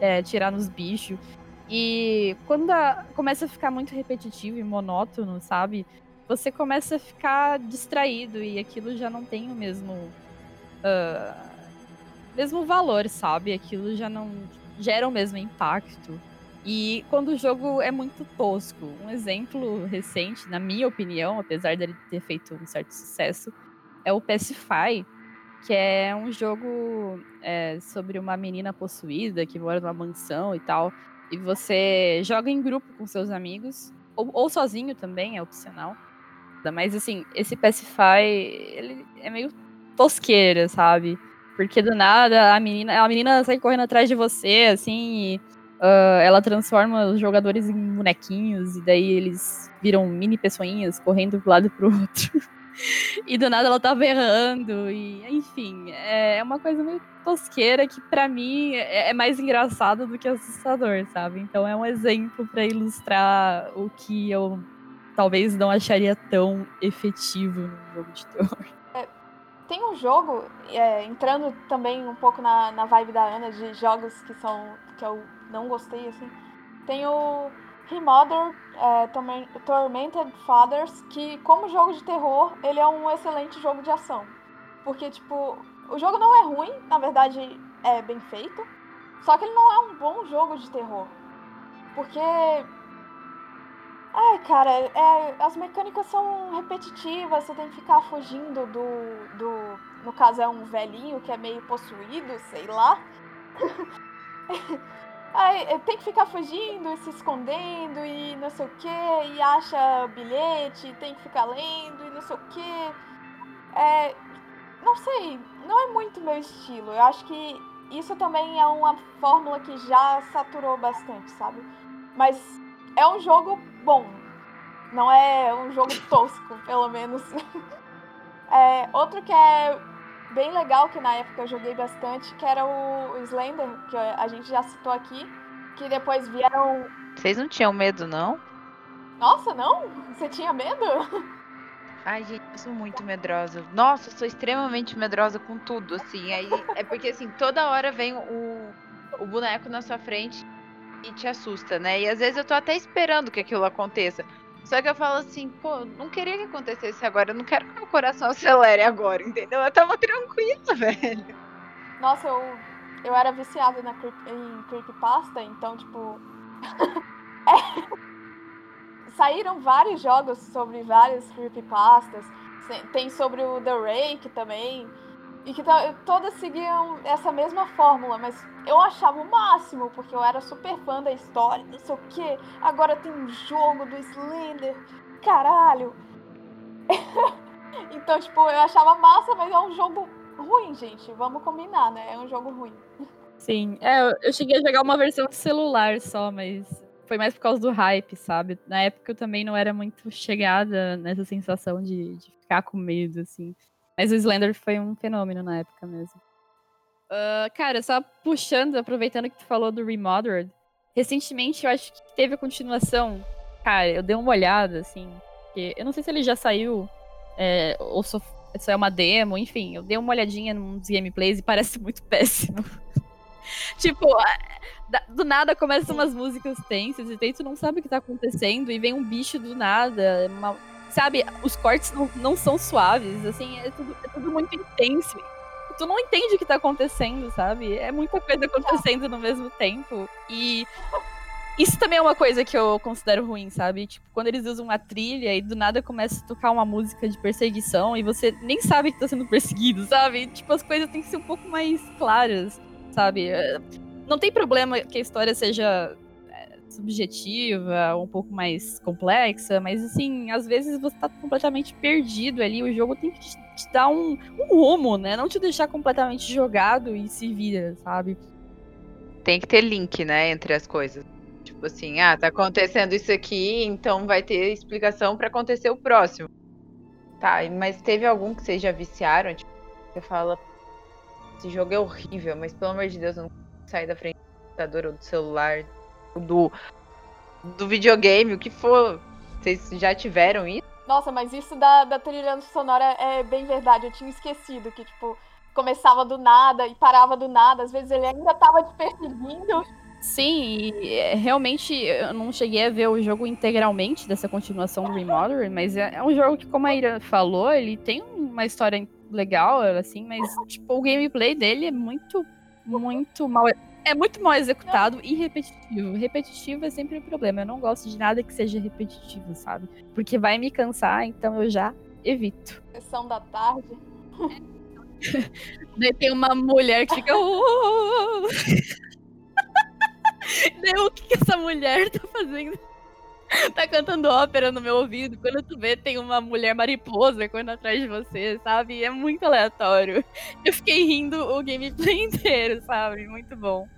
é, 0.00 0.22
tirar 0.22 0.50
nos 0.50 0.66
bichos. 0.66 1.18
E 1.68 2.34
quando 2.46 2.70
a, 2.70 3.04
começa 3.14 3.44
a 3.44 3.48
ficar 3.48 3.70
muito 3.70 3.94
repetitivo 3.94 4.58
e 4.58 4.64
monótono, 4.64 5.38
sabe? 5.42 5.84
Você 6.26 6.50
começa 6.50 6.96
a 6.96 6.98
ficar 6.98 7.58
distraído 7.58 8.42
e 8.42 8.58
aquilo 8.58 8.96
já 8.96 9.10
não 9.10 9.26
tem 9.26 9.50
o 9.50 9.54
mesmo. 9.54 9.92
Uh, 9.92 11.48
mesmo 12.34 12.64
valor, 12.64 13.06
sabe? 13.06 13.52
Aquilo 13.52 13.94
já 13.94 14.08
não 14.08 14.30
gera 14.80 15.06
o 15.06 15.10
mesmo 15.10 15.36
impacto. 15.36 16.18
E 16.64 17.04
quando 17.10 17.28
o 17.28 17.36
jogo 17.36 17.82
é 17.82 17.90
muito 17.90 18.26
tosco. 18.38 18.86
Um 19.04 19.10
exemplo 19.10 19.84
recente, 19.84 20.48
na 20.48 20.58
minha 20.58 20.88
opinião, 20.88 21.38
apesar 21.38 21.76
dele 21.76 21.94
ter 22.08 22.20
feito 22.20 22.54
um 22.54 22.66
certo 22.66 22.92
sucesso, 22.92 23.52
é 24.02 24.12
o 24.14 24.20
Pacify, 24.20 25.04
que 25.66 25.74
é 25.74 26.14
um 26.14 26.30
jogo 26.30 27.20
é, 27.42 27.78
sobre 27.80 28.18
uma 28.18 28.36
menina 28.36 28.72
possuída 28.72 29.44
que 29.46 29.58
mora 29.58 29.80
numa 29.80 29.92
mansão 29.92 30.54
e 30.54 30.60
tal. 30.60 30.92
E 31.30 31.36
você 31.36 32.20
joga 32.24 32.50
em 32.50 32.62
grupo 32.62 32.86
com 32.96 33.06
seus 33.06 33.30
amigos, 33.30 33.92
ou, 34.16 34.30
ou 34.32 34.48
sozinho 34.48 34.94
também, 34.94 35.36
é 35.36 35.42
opcional. 35.42 35.96
Mas 36.72 36.94
assim, 36.94 37.24
esse 37.34 37.56
Pacify, 37.56 38.20
ele 38.22 39.06
é 39.20 39.30
meio 39.30 39.50
tosqueira, 39.96 40.68
sabe? 40.68 41.18
Porque 41.56 41.82
do 41.82 41.94
nada 41.94 42.54
a 42.54 42.60
menina, 42.60 43.02
a 43.02 43.08
menina 43.08 43.42
sai 43.44 43.58
correndo 43.58 43.80
atrás 43.80 44.08
de 44.08 44.14
você, 44.14 44.70
assim, 44.72 45.34
e 45.34 45.40
uh, 45.80 46.20
ela 46.22 46.42
transforma 46.42 47.06
os 47.06 47.20
jogadores 47.20 47.68
em 47.68 47.94
bonequinhos, 47.94 48.76
e 48.76 48.82
daí 48.82 49.12
eles 49.12 49.70
viram 49.82 50.06
mini 50.06 50.36
pessoinhas 50.38 51.00
correndo 51.00 51.40
pro 51.40 51.50
lado 51.50 51.66
e 51.66 51.70
pro 51.70 51.86
outro. 52.00 52.57
E 53.26 53.36
do 53.36 53.50
nada 53.50 53.68
ela 53.68 53.80
tava 53.80 54.04
errando. 54.04 54.90
E, 54.90 55.26
enfim, 55.28 55.90
é 55.92 56.42
uma 56.42 56.58
coisa 56.58 56.82
meio 56.82 57.00
tosqueira 57.24 57.86
que 57.86 58.00
para 58.00 58.28
mim 58.28 58.74
é, 58.74 59.10
é 59.10 59.12
mais 59.12 59.38
engraçado 59.38 60.06
do 60.06 60.18
que 60.18 60.28
assustador, 60.28 61.06
sabe? 61.12 61.40
Então 61.40 61.66
é 61.66 61.76
um 61.76 61.84
exemplo 61.84 62.46
para 62.46 62.64
ilustrar 62.64 63.70
o 63.74 63.90
que 63.90 64.30
eu 64.30 64.58
talvez 65.18 65.56
não 65.56 65.68
acharia 65.68 66.14
tão 66.14 66.64
efetivo 66.80 67.60
no 67.62 67.94
jogo 67.94 68.12
de 68.12 68.26
terror. 68.26 68.66
É, 68.94 69.08
tem 69.66 69.84
um 69.84 69.96
jogo, 69.96 70.44
é, 70.68 71.04
entrando 71.04 71.52
também 71.68 72.06
um 72.06 72.14
pouco 72.14 72.40
na, 72.40 72.70
na 72.70 72.84
vibe 72.86 73.12
da 73.12 73.24
Ana, 73.24 73.50
de 73.50 73.74
jogos 73.74 74.14
que 74.22 74.34
são. 74.34 74.74
que 74.96 75.04
eu 75.04 75.20
não 75.50 75.68
gostei, 75.68 76.06
assim. 76.06 76.30
Tem 76.86 77.04
o 77.04 77.50
Remothered 77.90 78.56
é, 78.76 79.06
Tormented 79.64 80.32
Fathers, 80.46 81.00
que 81.10 81.38
como 81.38 81.68
jogo 81.68 81.92
de 81.92 82.04
terror, 82.04 82.52
ele 82.62 82.78
é 82.78 82.86
um 82.86 83.10
excelente 83.10 83.60
jogo 83.60 83.82
de 83.82 83.90
ação. 83.90 84.26
Porque, 84.84 85.10
tipo, 85.10 85.58
o 85.88 85.98
jogo 85.98 86.18
não 86.18 86.36
é 86.36 86.42
ruim, 86.44 86.72
na 86.88 86.98
verdade 86.98 87.60
é 87.82 88.02
bem 88.02 88.20
feito, 88.20 88.66
só 89.22 89.36
que 89.36 89.44
ele 89.44 89.54
não 89.54 89.72
é 89.72 89.78
um 89.80 89.94
bom 89.96 90.24
jogo 90.26 90.58
de 90.58 90.70
terror. 90.70 91.06
Porque. 91.94 92.20
Ai, 94.14 94.38
cara, 94.46 94.70
é, 94.70 95.36
as 95.38 95.56
mecânicas 95.56 96.06
são 96.06 96.54
repetitivas, 96.56 97.44
você 97.44 97.54
tem 97.54 97.68
que 97.68 97.76
ficar 97.76 98.00
fugindo 98.02 98.66
do, 98.66 99.36
do. 99.38 99.78
No 100.04 100.12
caso, 100.12 100.40
é 100.40 100.48
um 100.48 100.64
velhinho 100.64 101.20
que 101.20 101.32
é 101.32 101.36
meio 101.36 101.60
possuído, 101.62 102.38
sei 102.50 102.66
lá. 102.66 102.98
Aí 105.38 105.78
tem 105.86 105.96
que 105.96 106.02
ficar 106.02 106.26
fugindo 106.26 106.96
se 106.96 107.10
escondendo 107.10 108.04
e 108.04 108.34
não 108.34 108.50
sei 108.50 108.66
o 108.66 108.70
que, 108.70 108.88
e 108.88 109.40
acha 109.40 110.08
bilhete, 110.08 110.92
tem 110.98 111.14
que 111.14 111.22
ficar 111.22 111.44
lendo 111.44 112.04
e 112.04 112.10
não 112.10 112.20
sei 112.22 112.34
o 112.34 112.40
que. 112.48 112.92
É, 113.78 114.16
não 114.82 114.96
sei, 114.96 115.38
não 115.64 115.80
é 115.80 115.86
muito 115.92 116.20
meu 116.20 116.38
estilo. 116.38 116.90
Eu 116.90 117.02
acho 117.04 117.24
que 117.24 117.56
isso 117.92 118.16
também 118.16 118.60
é 118.60 118.66
uma 118.66 118.96
fórmula 119.20 119.60
que 119.60 119.78
já 119.86 120.20
saturou 120.32 120.76
bastante, 120.76 121.30
sabe? 121.30 121.62
Mas 122.16 122.36
é 122.96 123.06
um 123.06 123.20
jogo 123.20 123.60
bom. 123.84 124.04
Não 124.92 125.08
é 125.08 125.54
um 125.54 125.70
jogo 125.70 125.92
tosco, 126.10 126.58
pelo 126.66 126.88
menos. 126.88 127.22
é, 128.50 128.88
outro 128.92 129.22
que 129.22 129.32
é 129.32 129.78
bem 130.34 130.52
legal, 130.52 130.88
que 130.88 131.00
na 131.00 131.14
época 131.14 131.42
eu 131.42 131.46
joguei 131.46 131.74
bastante, 131.74 132.34
que 132.34 132.44
era 132.44 132.64
o 132.64 133.16
Slender, 133.24 133.68
que 133.90 133.96
a 133.96 134.28
gente 134.28 134.48
já 134.48 134.62
citou 134.62 134.92
aqui, 134.92 135.26
que 135.76 135.88
depois 135.88 136.28
vieram. 136.28 136.86
Vocês 137.16 137.36
não 137.36 137.48
tinham 137.48 137.72
medo, 137.72 138.06
não? 138.06 138.38
Nossa, 139.18 139.54
não? 139.54 139.88
Você 140.14 140.28
tinha 140.28 140.52
medo? 140.52 141.28
Ai, 142.04 142.24
gente, 142.24 142.42
eu 142.52 142.58
sou 142.58 142.72
muito 142.72 143.02
medrosa. 143.04 143.62
Nossa, 143.72 144.08
eu 144.08 144.16
sou 144.16 144.26
extremamente 144.26 144.98
medrosa 144.98 145.38
com 145.38 145.58
tudo, 145.58 145.94
assim. 145.94 146.32
Aí 146.32 146.48
é 146.74 146.84
porque 146.84 147.08
assim, 147.08 147.28
toda 147.30 147.68
hora 147.70 147.92
vem 147.92 148.14
o, 148.14 148.72
o 149.20 149.26
boneco 149.26 149.68
na 149.68 149.82
sua 149.82 149.98
frente 149.98 150.42
e 151.02 151.12
te 151.12 151.26
assusta, 151.26 151.78
né? 151.78 152.00
E 152.00 152.08
às 152.08 152.18
vezes 152.18 152.36
eu 152.36 152.44
tô 152.44 152.54
até 152.54 152.76
esperando 152.76 153.30
que 153.30 153.40
aquilo 153.40 153.64
aconteça. 153.64 154.24
Só 154.68 154.82
que 154.82 154.88
eu 154.88 154.94
falo 154.94 155.20
assim, 155.20 155.48
pô, 155.62 155.82
não 155.96 156.10
queria 156.10 156.36
que 156.36 156.42
acontecesse 156.44 157.02
agora, 157.04 157.30
eu 157.30 157.34
não 157.34 157.44
quero 157.44 157.64
que 157.64 157.74
meu 157.74 157.86
coração 157.86 158.28
acelere 158.30 158.82
agora, 158.82 159.22
entendeu? 159.22 159.60
Eu 159.60 159.72
tava 159.72 159.96
tranquila, 159.96 160.74
velho. 160.76 161.36
Nossa, 161.98 162.28
eu, 162.28 162.58
eu 163.02 163.14
era 163.14 163.32
viciada 163.32 163.80
na 163.82 163.92
em 164.26 164.62
creepypasta, 164.68 165.42
então, 165.42 165.74
tipo. 165.78 166.20
é... 167.48 167.98
Saíram 169.16 169.58
vários 169.60 170.02
jogos 170.02 170.38
sobre 170.38 170.82
várias 170.84 171.26
creepypastas. 171.32 172.24
Tem 172.92 173.08
sobre 173.08 173.42
o 173.42 173.62
The 173.62 173.72
Rake 173.72 174.28
também. 174.28 174.86
E 175.48 175.54
que 175.54 175.62
todas 176.04 176.34
seguiam 176.34 177.00
essa 177.04 177.32
mesma 177.32 177.66
fórmula, 177.68 178.18
mas 178.18 178.46
eu 178.66 178.78
achava 178.82 179.18
o 179.18 179.30
máximo, 179.30 179.88
porque 179.94 180.14
eu 180.14 180.22
era 180.22 180.42
super 180.42 180.76
fã 180.80 181.02
da 181.02 181.10
história, 181.10 181.64
não 181.64 181.78
sei 181.78 181.94
o 181.94 181.98
quê. 182.10 182.38
Agora 182.60 182.94
tem 182.96 183.10
um 183.10 183.26
jogo 183.30 183.86
do 183.86 183.96
Slender. 183.96 184.76
Caralho! 185.22 185.96
então, 187.90 188.20
tipo, 188.20 188.38
eu 188.40 188.60
achava 188.60 188.96
massa, 188.96 189.34
mas 189.36 189.50
é 189.50 189.58
um 189.58 189.72
jogo 189.72 190.06
ruim, 190.36 190.74
gente. 190.74 191.10
Vamos 191.14 191.42
combinar, 191.42 191.92
né? 191.92 192.12
É 192.12 192.18
um 192.18 192.28
jogo 192.28 192.50
ruim. 192.50 192.74
Sim, 193.38 193.78
é, 193.80 194.28
eu 194.28 194.32
cheguei 194.34 194.58
a 194.58 194.60
jogar 194.60 194.82
uma 194.82 194.98
versão 194.98 195.24
de 195.28 195.34
celular 195.36 195.98
só, 195.98 196.30
mas 196.30 196.84
foi 197.06 197.16
mais 197.16 197.32
por 197.32 197.40
causa 197.40 197.62
do 197.62 197.70
hype, 197.70 198.14
sabe? 198.16 198.58
Na 198.66 198.82
época 198.82 199.12
eu 199.12 199.16
também 199.16 199.44
não 199.44 199.56
era 199.56 199.72
muito 199.72 200.10
chegada 200.10 200.98
nessa 200.98 201.24
sensação 201.24 201.82
de, 201.82 202.16
de 202.16 202.30
ficar 202.32 202.60
com 202.60 202.76
medo, 202.76 203.20
assim. 203.20 203.56
Mas 203.98 204.12
o 204.12 204.14
Slender 204.14 204.54
foi 204.54 204.78
um 204.78 204.94
fenômeno 204.94 205.42
na 205.42 205.58
época 205.58 205.84
mesmo. 205.84 206.20
Uh, 207.10 207.52
cara, 207.52 207.82
só 207.82 208.00
puxando, 208.22 208.76
aproveitando 208.76 209.28
que 209.28 209.38
tu 209.38 209.44
falou 209.44 209.72
do 209.72 209.84
Remothered, 209.84 210.48
recentemente 210.94 211.66
eu 211.66 211.72
acho 211.72 211.92
que 211.92 212.00
teve 212.14 212.34
a 212.34 212.38
continuação. 212.38 213.24
Cara, 213.64 213.88
eu 213.88 214.02
dei 214.02 214.14
uma 214.14 214.30
olhada, 214.30 214.78
assim. 214.78 215.10
eu 215.56 215.84
não 215.84 215.90
sei 215.90 216.04
se 216.04 216.10
ele 216.10 216.22
já 216.22 216.36
saiu, 216.36 216.88
é, 217.36 217.76
ou 217.80 218.04
só, 218.04 218.20
só 218.60 218.70
é 218.70 218.76
uma 218.76 218.88
demo, 218.90 219.36
enfim. 219.36 219.74
Eu 219.74 219.82
dei 219.82 219.98
uma 219.98 220.12
olhadinha 220.12 220.54
nos 220.54 220.88
gameplays 220.88 221.40
e 221.40 221.42
parece 221.42 221.78
muito 221.82 222.00
péssimo. 222.04 222.64
tipo, 223.78 224.06
do 225.08 225.24
nada 225.24 225.56
começam 225.56 225.96
umas 225.96 226.14
músicas 226.14 226.56
tensas 226.68 227.10
e 227.10 227.32
tu 227.32 227.42
não 227.42 227.56
sabe 227.56 227.80
o 227.80 227.82
que 227.82 227.88
tá 227.88 227.96
acontecendo 227.96 228.70
e 228.70 228.78
vem 228.78 228.94
um 228.94 229.02
bicho 229.02 229.40
do 229.40 229.56
nada, 229.56 230.28
uma 230.30 230.56
sabe, 230.90 231.24
os 231.42 231.56
cortes 231.56 231.92
não, 231.92 232.10
não 232.16 232.36
são 232.36 232.58
suaves, 232.58 233.24
assim, 233.24 233.58
é 233.60 233.70
tudo, 233.70 233.96
é 234.04 234.08
tudo 234.08 234.30
muito 234.30 234.54
intenso. 234.54 235.18
Tu 235.76 235.86
não 235.86 235.98
entende 235.98 236.34
o 236.34 236.38
que 236.38 236.44
tá 236.44 236.56
acontecendo, 236.56 237.30
sabe? 237.30 237.76
É 237.76 237.92
muita 237.92 238.20
coisa 238.20 238.46
acontecendo 238.46 239.08
no 239.08 239.18
mesmo 239.18 239.48
tempo. 239.50 240.08
E 240.28 240.66
isso 241.58 241.78
também 241.78 241.98
é 241.98 242.02
uma 242.02 242.14
coisa 242.14 242.44
que 242.44 242.56
eu 242.56 242.78
considero 242.78 243.26
ruim, 243.26 243.50
sabe? 243.50 243.86
Tipo, 243.86 244.06
quando 244.12 244.28
eles 244.28 244.46
usam 244.46 244.64
uma 244.64 244.78
trilha 244.78 245.34
e 245.34 245.42
do 245.42 245.56
nada 245.56 245.82
começa 245.82 246.24
a 246.24 246.26
tocar 246.26 246.50
uma 246.50 246.64
música 246.64 247.08
de 247.08 247.18
perseguição 247.18 247.96
e 247.96 248.02
você 248.02 248.32
nem 248.42 248.60
sabe 248.60 248.92
que 248.92 249.00
tá 249.00 249.08
sendo 249.08 249.26
perseguido, 249.26 249.84
sabe? 249.86 250.28
Tipo, 250.28 250.52
as 250.52 250.62
coisas 250.62 250.88
têm 250.90 251.02
que 251.02 251.08
ser 251.08 251.16
um 251.16 251.22
pouco 251.22 251.48
mais 251.48 251.80
claras, 251.98 252.60
sabe? 252.92 253.30
Não 254.06 254.18
tem 254.18 254.30
problema 254.30 254.80
que 254.80 254.98
a 254.98 255.00
história 255.00 255.34
seja 255.34 255.96
subjetiva, 256.68 257.96
um 257.96 258.06
pouco 258.06 258.32
mais 258.32 258.78
complexa, 258.80 259.60
mas 259.60 259.82
assim, 259.82 260.30
às 260.30 260.46
vezes 260.46 260.80
você 260.80 260.96
tá 260.96 261.08
completamente 261.08 261.74
perdido 261.74 262.42
ali, 262.42 262.62
o 262.62 262.72
jogo 262.72 262.94
tem 262.96 263.10
que 263.10 263.20
te, 263.20 263.36
dar 263.72 263.88
um, 263.88 264.18
um 264.38 264.54
rumo, 264.54 264.96
né? 264.96 265.16
Não 265.16 265.28
te 265.28 265.38
deixar 265.38 265.66
completamente 265.68 266.32
jogado 266.32 266.94
e 266.94 267.08
se 267.08 267.32
vira, 267.32 267.74
sabe? 267.82 268.16
Tem 269.24 269.40
que 269.40 269.46
ter 269.46 269.60
link, 269.60 270.04
né, 270.04 270.30
entre 270.30 270.54
as 270.54 270.66
coisas. 270.66 271.04
Tipo 271.44 271.66
assim, 271.66 272.00
ah, 272.00 272.16
tá 272.16 272.28
acontecendo 272.28 272.92
isso 272.92 273.10
aqui, 273.10 273.64
então 273.64 274.06
vai 274.06 274.22
ter 274.22 274.52
explicação 274.52 275.16
para 275.16 275.28
acontecer 275.28 275.70
o 275.70 275.76
próximo. 275.76 276.28
Tá, 277.20 277.38
mas 277.50 277.82
teve 277.82 278.06
algum 278.06 278.34
que 278.34 278.42
vocês 278.42 278.62
já 278.62 278.70
viciaram? 278.70 279.34
Tipo, 279.34 279.50
você 279.92 280.00
fala, 280.00 280.38
esse 281.38 281.50
jogo 281.50 281.74
é 281.74 281.78
horrível, 281.78 282.36
mas 282.36 282.52
pelo 282.52 282.72
amor 282.72 282.86
de 282.86 282.98
Deus, 282.98 283.16
eu 283.16 283.24
não 283.24 283.30
sair 283.66 283.86
da 283.86 283.96
frente 283.96 284.14
do 284.16 284.42
computador 284.44 284.86
ou 284.86 284.92
do 284.92 285.04
celular 285.04 285.64
do, 286.14 286.50
do 287.56 287.66
videogame, 287.66 288.34
o 288.34 288.38
que 288.38 288.50
for. 288.50 289.00
Vocês 289.40 289.70
já 289.72 289.94
tiveram 289.94 290.46
isso? 290.46 290.66
Nossa, 290.86 291.12
mas 291.12 291.32
isso 291.32 291.54
da, 291.54 291.84
da 291.84 291.98
trilha 291.98 292.40
sonora 292.40 292.84
é 292.98 293.22
bem 293.22 293.44
verdade. 293.44 293.86
Eu 293.86 293.92
tinha 293.92 294.10
esquecido 294.10 294.72
que, 294.72 294.84
tipo, 294.84 295.16
começava 295.54 296.04
do 296.04 296.16
nada 296.16 296.66
e 296.66 296.74
parava 296.74 297.16
do 297.16 297.28
nada. 297.28 297.62
Às 297.62 297.72
vezes 297.72 297.90
ele 297.90 298.06
ainda 298.06 298.34
tava 298.34 298.62
te 298.62 298.74
perseguindo. 298.74 299.64
Sim, 300.00 300.72
e 300.80 300.94
é, 300.94 301.14
realmente 301.14 301.74
eu 301.74 302.14
não 302.14 302.32
cheguei 302.32 302.64
a 302.64 302.70
ver 302.70 302.86
o 302.88 303.02
jogo 303.02 303.26
integralmente 303.26 304.06
dessa 304.06 304.28
continuação 304.28 304.84
do 304.84 304.92
Remodeler, 304.92 305.50
mas 305.50 305.76
é, 305.76 305.94
é, 305.94 306.02
um 306.02 306.14
jogo 306.14 306.36
que, 306.36 306.46
como 306.46 306.68
a 306.68 306.74
Ira 306.74 307.00
falou, 307.00 307.52
ele 307.52 307.76
tem 307.76 308.00
uma 308.02 308.44
história 308.44 308.86
legal, 309.10 309.60
assim, 309.60 310.04
mas 310.04 310.20
tipo, 310.46 310.72
o 310.72 310.80
gameplay 310.80 311.34
dele 311.34 311.66
é 311.66 311.72
muito, 311.72 312.24
muito 312.64 313.28
mal 313.28 313.48
é 313.88 313.94
muito 313.94 314.22
mal 314.22 314.34
executado 314.34 315.00
e 315.02 315.14
repetitivo. 315.14 315.94
Repetitivo 315.94 316.64
é 316.64 316.70
sempre 316.70 316.98
um 316.98 317.02
problema. 317.02 317.42
Eu 317.42 317.46
não 317.46 317.58
gosto 317.58 317.88
de 317.88 317.98
nada 317.98 318.22
que 318.22 318.32
seja 318.32 318.60
repetitivo, 318.60 319.34
sabe? 319.34 319.68
Porque 319.94 320.18
vai 320.18 320.38
me 320.38 320.50
cansar, 320.50 321.04
então 321.04 321.42
eu 321.42 321.50
já 321.50 321.74
evito. 322.04 322.62
Sessão 322.72 323.06
da 323.08 323.20
tarde. 323.20 323.68
Daí 325.76 325.94
tem 325.94 326.12
uma 326.12 326.34
mulher 326.34 326.86
que 326.86 326.94
fica. 326.96 327.16
Oh! 327.16 328.28
Daí, 330.60 330.74
o 330.74 330.90
que, 330.90 331.04
que 331.04 331.14
essa 331.14 331.36
mulher 331.36 331.88
tá 331.90 332.06
fazendo? 332.08 332.58
tá 333.54 333.66
cantando 333.66 334.08
ópera 334.08 334.50
no 334.50 334.60
meu 334.60 334.76
ouvido. 334.76 335.18
Quando 335.18 335.42
tu 335.42 335.58
vê, 335.58 335.76
tem 335.76 335.98
uma 335.98 336.20
mulher 336.20 336.54
mariposa 336.54 337.28
correndo 337.28 337.50
atrás 337.50 337.80
de 337.80 337.86
você, 337.86 338.40
sabe? 338.42 338.82
É 338.82 338.90
muito 338.90 339.24
aleatório. 339.24 340.04
Eu 340.44 340.52
fiquei 340.52 340.84
rindo 340.84 341.16
o 341.16 341.42
gameplay 341.42 342.04
inteiro, 342.04 342.62
sabe? 342.62 343.06
Muito 343.06 343.36
bom. 343.36 343.68